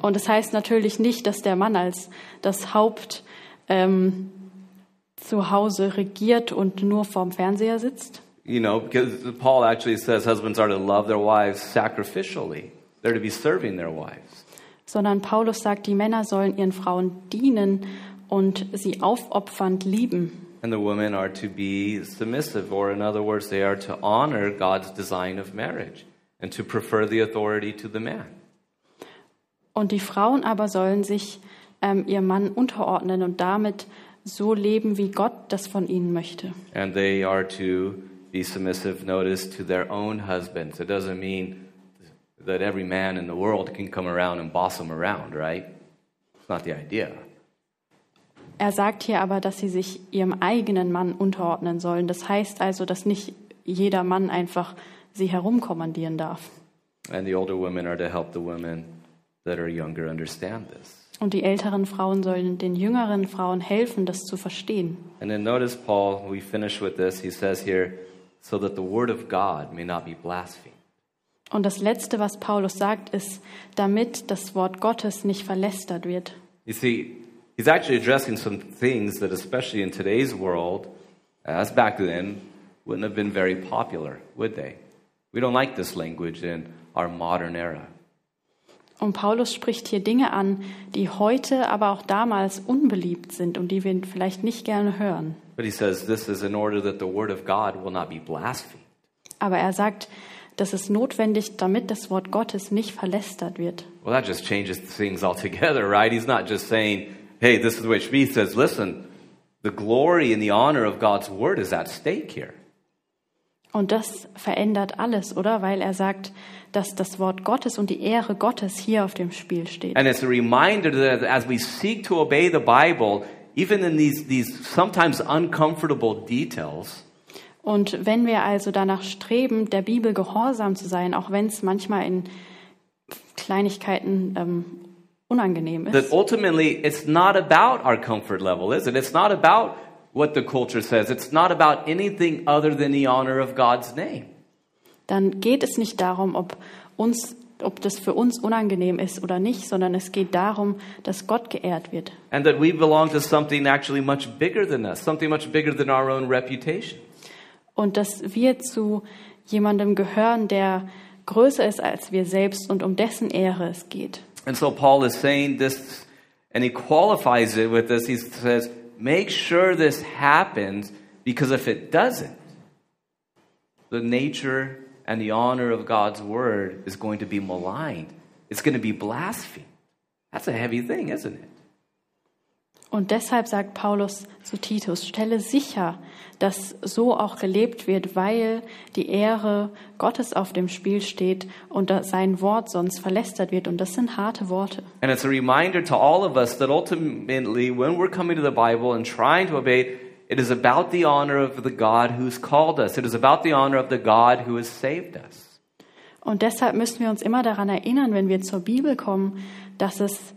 [0.01, 2.09] Und das heißt natürlich nicht, dass der Mann als
[2.41, 3.23] das Haupt
[3.67, 4.31] ähm,
[5.15, 8.21] zu Hause regiert und nur vorm Fernseher sitzt.
[8.43, 12.71] You know, because Paul actually says husbands are to love their wives sacrificially,
[13.03, 14.45] they're to be serving their wives.
[14.91, 17.85] sondern Paulus sagt, die Männer sollen ihren Frauen dienen
[18.27, 20.47] und sie aufopfernd lieben.
[20.63, 24.51] And the women are to be submissive, or in other words, they are to honor
[24.51, 26.05] God's design of marriage
[26.39, 28.25] and to prefer the authority to the man.
[29.73, 31.39] Und die Frauen aber sollen sich
[31.81, 33.87] ähm, ihrem Mann unterordnen und damit
[34.23, 36.53] so leben, wie Gott das von ihnen möchte.
[36.73, 37.95] And they are to
[38.31, 40.79] be submissive, notice, to their own husbands.
[40.79, 41.67] It doesn't mean
[42.45, 45.65] that every man in the world can come around and boss them around, right?
[46.35, 47.11] It's not the idea.
[48.57, 52.07] Er sagt hier aber, dass sie sich ihrem eigenen Mann unterordnen sollen.
[52.07, 53.33] Das heißt also, dass nicht
[53.65, 54.75] jeder Mann einfach
[55.13, 56.49] sie herumkommandieren darf.
[57.09, 58.85] And the older women are to help the women
[59.45, 60.97] that are younger understand this.
[61.19, 64.97] Und die älteren Frauen sollen den jüngeren Frauen helfen, das zu verstehen.
[65.19, 67.21] And then notice Paul, we finish with this.
[67.21, 67.93] He says here,
[68.41, 70.75] so that the word of God may not be blasphemed.
[71.51, 73.41] Und das Letzte, was Paulus sagt, ist,
[73.75, 76.33] damit das Wort Gottes nicht verlästert wird.
[76.65, 77.17] You see,
[77.57, 80.87] he's actually addressing some things that, especially in today's world,
[81.43, 82.41] as back then,
[82.85, 84.77] wouldn't have been very popular, would they?
[85.33, 87.87] We don't like this language in our modern era.
[89.01, 90.61] Und Paulus spricht hier Dinge an,
[90.93, 95.35] die heute, aber auch damals unbeliebt sind und die wir vielleicht nicht gerne hören.
[95.55, 98.19] But he says this is in order that the word of God will not be
[98.19, 98.83] blasphemed.
[99.39, 100.07] Aber er sagt,
[100.55, 103.85] das ist notwendig, damit das Wort Gottes nicht verlästert wird.
[104.03, 106.13] Well, that just changes things altogether, right?
[106.13, 107.07] He's not just saying,
[107.39, 108.25] hey, this is the way it should be.
[108.25, 109.07] He says, listen,
[109.63, 112.53] the glory and the honor of God's word is at stake here.
[113.73, 115.61] Und das verändert alles, oder?
[115.61, 116.33] Weil er sagt,
[116.71, 119.95] dass das Wort Gottes und die Ehre Gottes hier auf dem Spiel steht.
[119.95, 123.23] And it's a reminder that as we seek to obey the Bible,
[123.55, 127.05] even in these, these sometimes uncomfortable details,
[127.63, 132.07] Und wenn wir also danach streben, der Bibel gehorsam zu sein, auch wenn es manchmal
[132.07, 132.23] in
[133.37, 134.65] Kleinigkeiten ähm,
[135.27, 138.95] unangenehm that ist, ultimately it's not about our comfort level, is it?
[138.95, 139.75] It's not about
[140.13, 141.09] what the culture says.
[141.09, 144.25] It's not about anything other than the honor of God's name.
[145.11, 146.55] dann geht es nicht darum, ob
[146.95, 151.51] uns ob das für uns unangenehm ist oder nicht, sondern es geht darum, dass Gott
[151.51, 152.11] geehrt wird.
[152.31, 155.89] And that we belong to something actually much bigger than us, something much bigger than
[155.89, 156.99] our own reputation.
[157.75, 159.03] Und dass wir zu
[159.45, 160.89] jemandem gehören, der
[161.27, 164.21] größer ist als wir selbst und um dessen Ehre es geht.
[164.45, 166.07] And so Paul is saying this,
[166.55, 168.07] and he qualifies it with this.
[168.07, 168.71] He says,
[169.01, 170.91] make sure this happens
[171.23, 172.37] because if it doesn't,
[173.89, 178.13] the nature and the honor of God's word is going to be maligned.
[178.49, 179.65] It's going to be blasphemed.
[180.31, 181.49] That's a heavy thing, isn't it?
[182.91, 185.97] Und deshalb sagt Paulus zu Titus, stelle sicher,
[186.39, 188.63] dass so auch gelebt wird, weil
[188.97, 193.69] die Ehre Gottes auf dem Spiel steht und sein Wort sonst verlästert wird.
[193.69, 194.83] Und das sind harte Worte.
[194.99, 198.51] And it's a reminder to all of us that ultimately, when we're coming to the
[198.51, 202.41] Bible and trying to obey it, it is about the honor of the God who's
[202.41, 202.97] called us.
[202.97, 205.47] It is about the honor of the God who has saved us.
[206.19, 209.41] Und deshalb müssen wir uns immer daran erinnern, wenn wir zur Bibel kommen,
[209.77, 210.35] dass es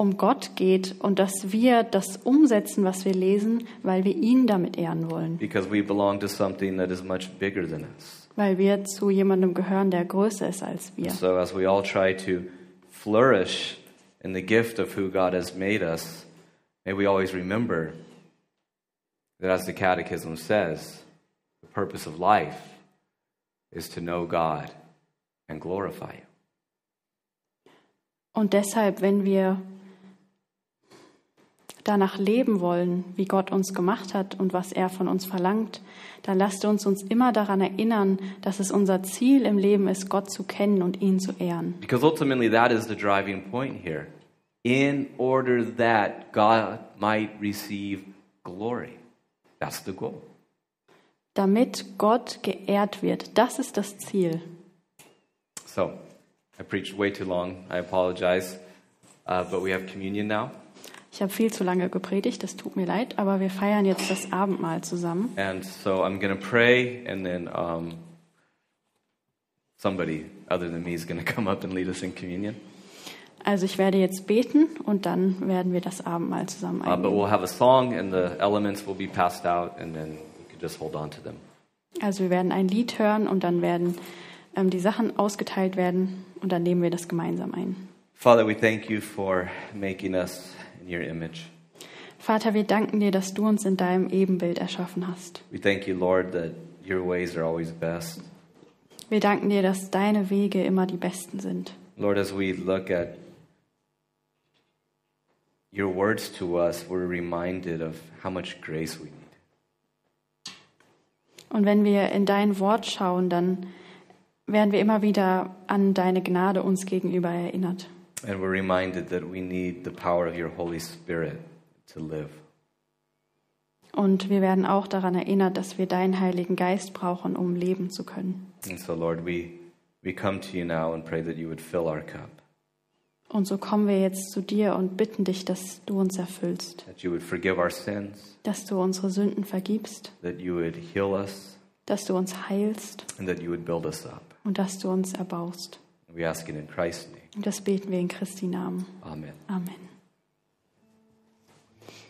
[0.00, 4.78] um Gott geht und dass wir das umsetzen, was wir lesen, weil wir ihn damit
[4.78, 5.36] ehren wollen.
[5.36, 8.26] Because we belong to something that is much bigger than us.
[8.34, 11.10] Weil wir zu jemandem gehören, der größer ist als wir.
[11.10, 12.48] So, as we all try to
[12.90, 13.76] flourish
[14.24, 16.24] in the gift of who God has made us,
[16.86, 17.92] may we always remember
[19.38, 21.02] that, as the Catechism says,
[21.60, 22.56] the purpose of life
[23.70, 24.70] is to know God
[25.46, 26.26] and glorify Him.
[28.32, 29.60] Und deshalb, wenn wir
[31.84, 35.80] danach leben wollen, wie Gott uns gemacht hat und was er von uns verlangt,
[36.22, 40.30] dann lasst uns uns immer daran erinnern, dass es unser Ziel im Leben ist, Gott
[40.30, 41.74] zu kennen und ihn zu ehren.
[41.80, 44.06] Because ultimately, that is the driving point here.
[44.62, 48.02] In order that God might receive
[48.44, 48.90] glory.
[49.58, 50.20] That's the goal.
[51.34, 54.42] Damit Gott geehrt wird, das ist das Ziel.
[55.64, 55.92] So,
[56.58, 57.64] I preached way too long.
[57.70, 58.58] I apologize.
[59.26, 60.50] Uh, but we have communion now.
[61.12, 64.32] Ich habe viel zu lange gepredigt, das tut mir leid, aber wir feiern jetzt das
[64.32, 65.32] Abendmahl zusammen.
[65.36, 67.94] And so I'm going to pray, and then um,
[69.76, 72.54] somebody other than me is going to come up and lead us in communion.
[73.42, 77.16] Also ich werde jetzt beten und dann werden wir das Abendmahl zusammen Uh, but einnehmen.
[77.16, 80.60] we'll have a song, and the elements will be passed out, and then you can
[80.60, 81.36] just hold on to them.
[82.02, 83.96] Also wir werden ein Lied hören und dann werden
[84.54, 87.74] ähm, die Sachen ausgeteilt werden und dann nehmen wir das gemeinsam ein.
[88.20, 91.48] Father, we thank you for making us in your image.
[92.18, 95.40] Vater, wir danken dir, dass du uns in deinem Ebenbild erschaffen hast.
[95.50, 96.50] We thank you, Lord, that
[96.86, 98.20] your ways are always best.
[99.08, 101.72] Wir danken dir, dass deine Wege immer die besten sind.
[101.96, 103.16] Lord, as we look at
[105.72, 109.14] your words to us, we're reminded of how much grace we need.
[111.48, 113.68] Und wenn wir in dein Wort schauen, dann
[114.46, 117.88] werden wir immer wieder an deine Gnade uns gegenüber erinnert.
[118.26, 121.38] And we're reminded that we need the power of your Holy Spirit
[121.94, 122.30] to live.
[123.92, 128.04] Und wir werden auch daran erinnert, dass wir deinen Heiligen Geist brauchen, um leben zu
[128.04, 128.52] können.
[128.68, 129.50] And so, Lord, we,
[130.02, 132.30] we come to you now and pray that you would fill our cup,
[133.28, 137.00] Und so kommen wir jetzt zu dir und bitten dich, dass du uns erfüllst, that
[137.00, 141.56] you would forgive our sins, dass du unsere Sünden vergibst, that you would heal us,
[141.86, 144.22] dass du uns heilst and that you would build us up.
[144.44, 145.80] und dass du uns erbaust.
[146.14, 147.19] We ask it in Christ's name.
[147.36, 148.86] Und das beten wir in Christi Namen.
[149.02, 149.32] Amen.
[149.46, 149.89] Amen.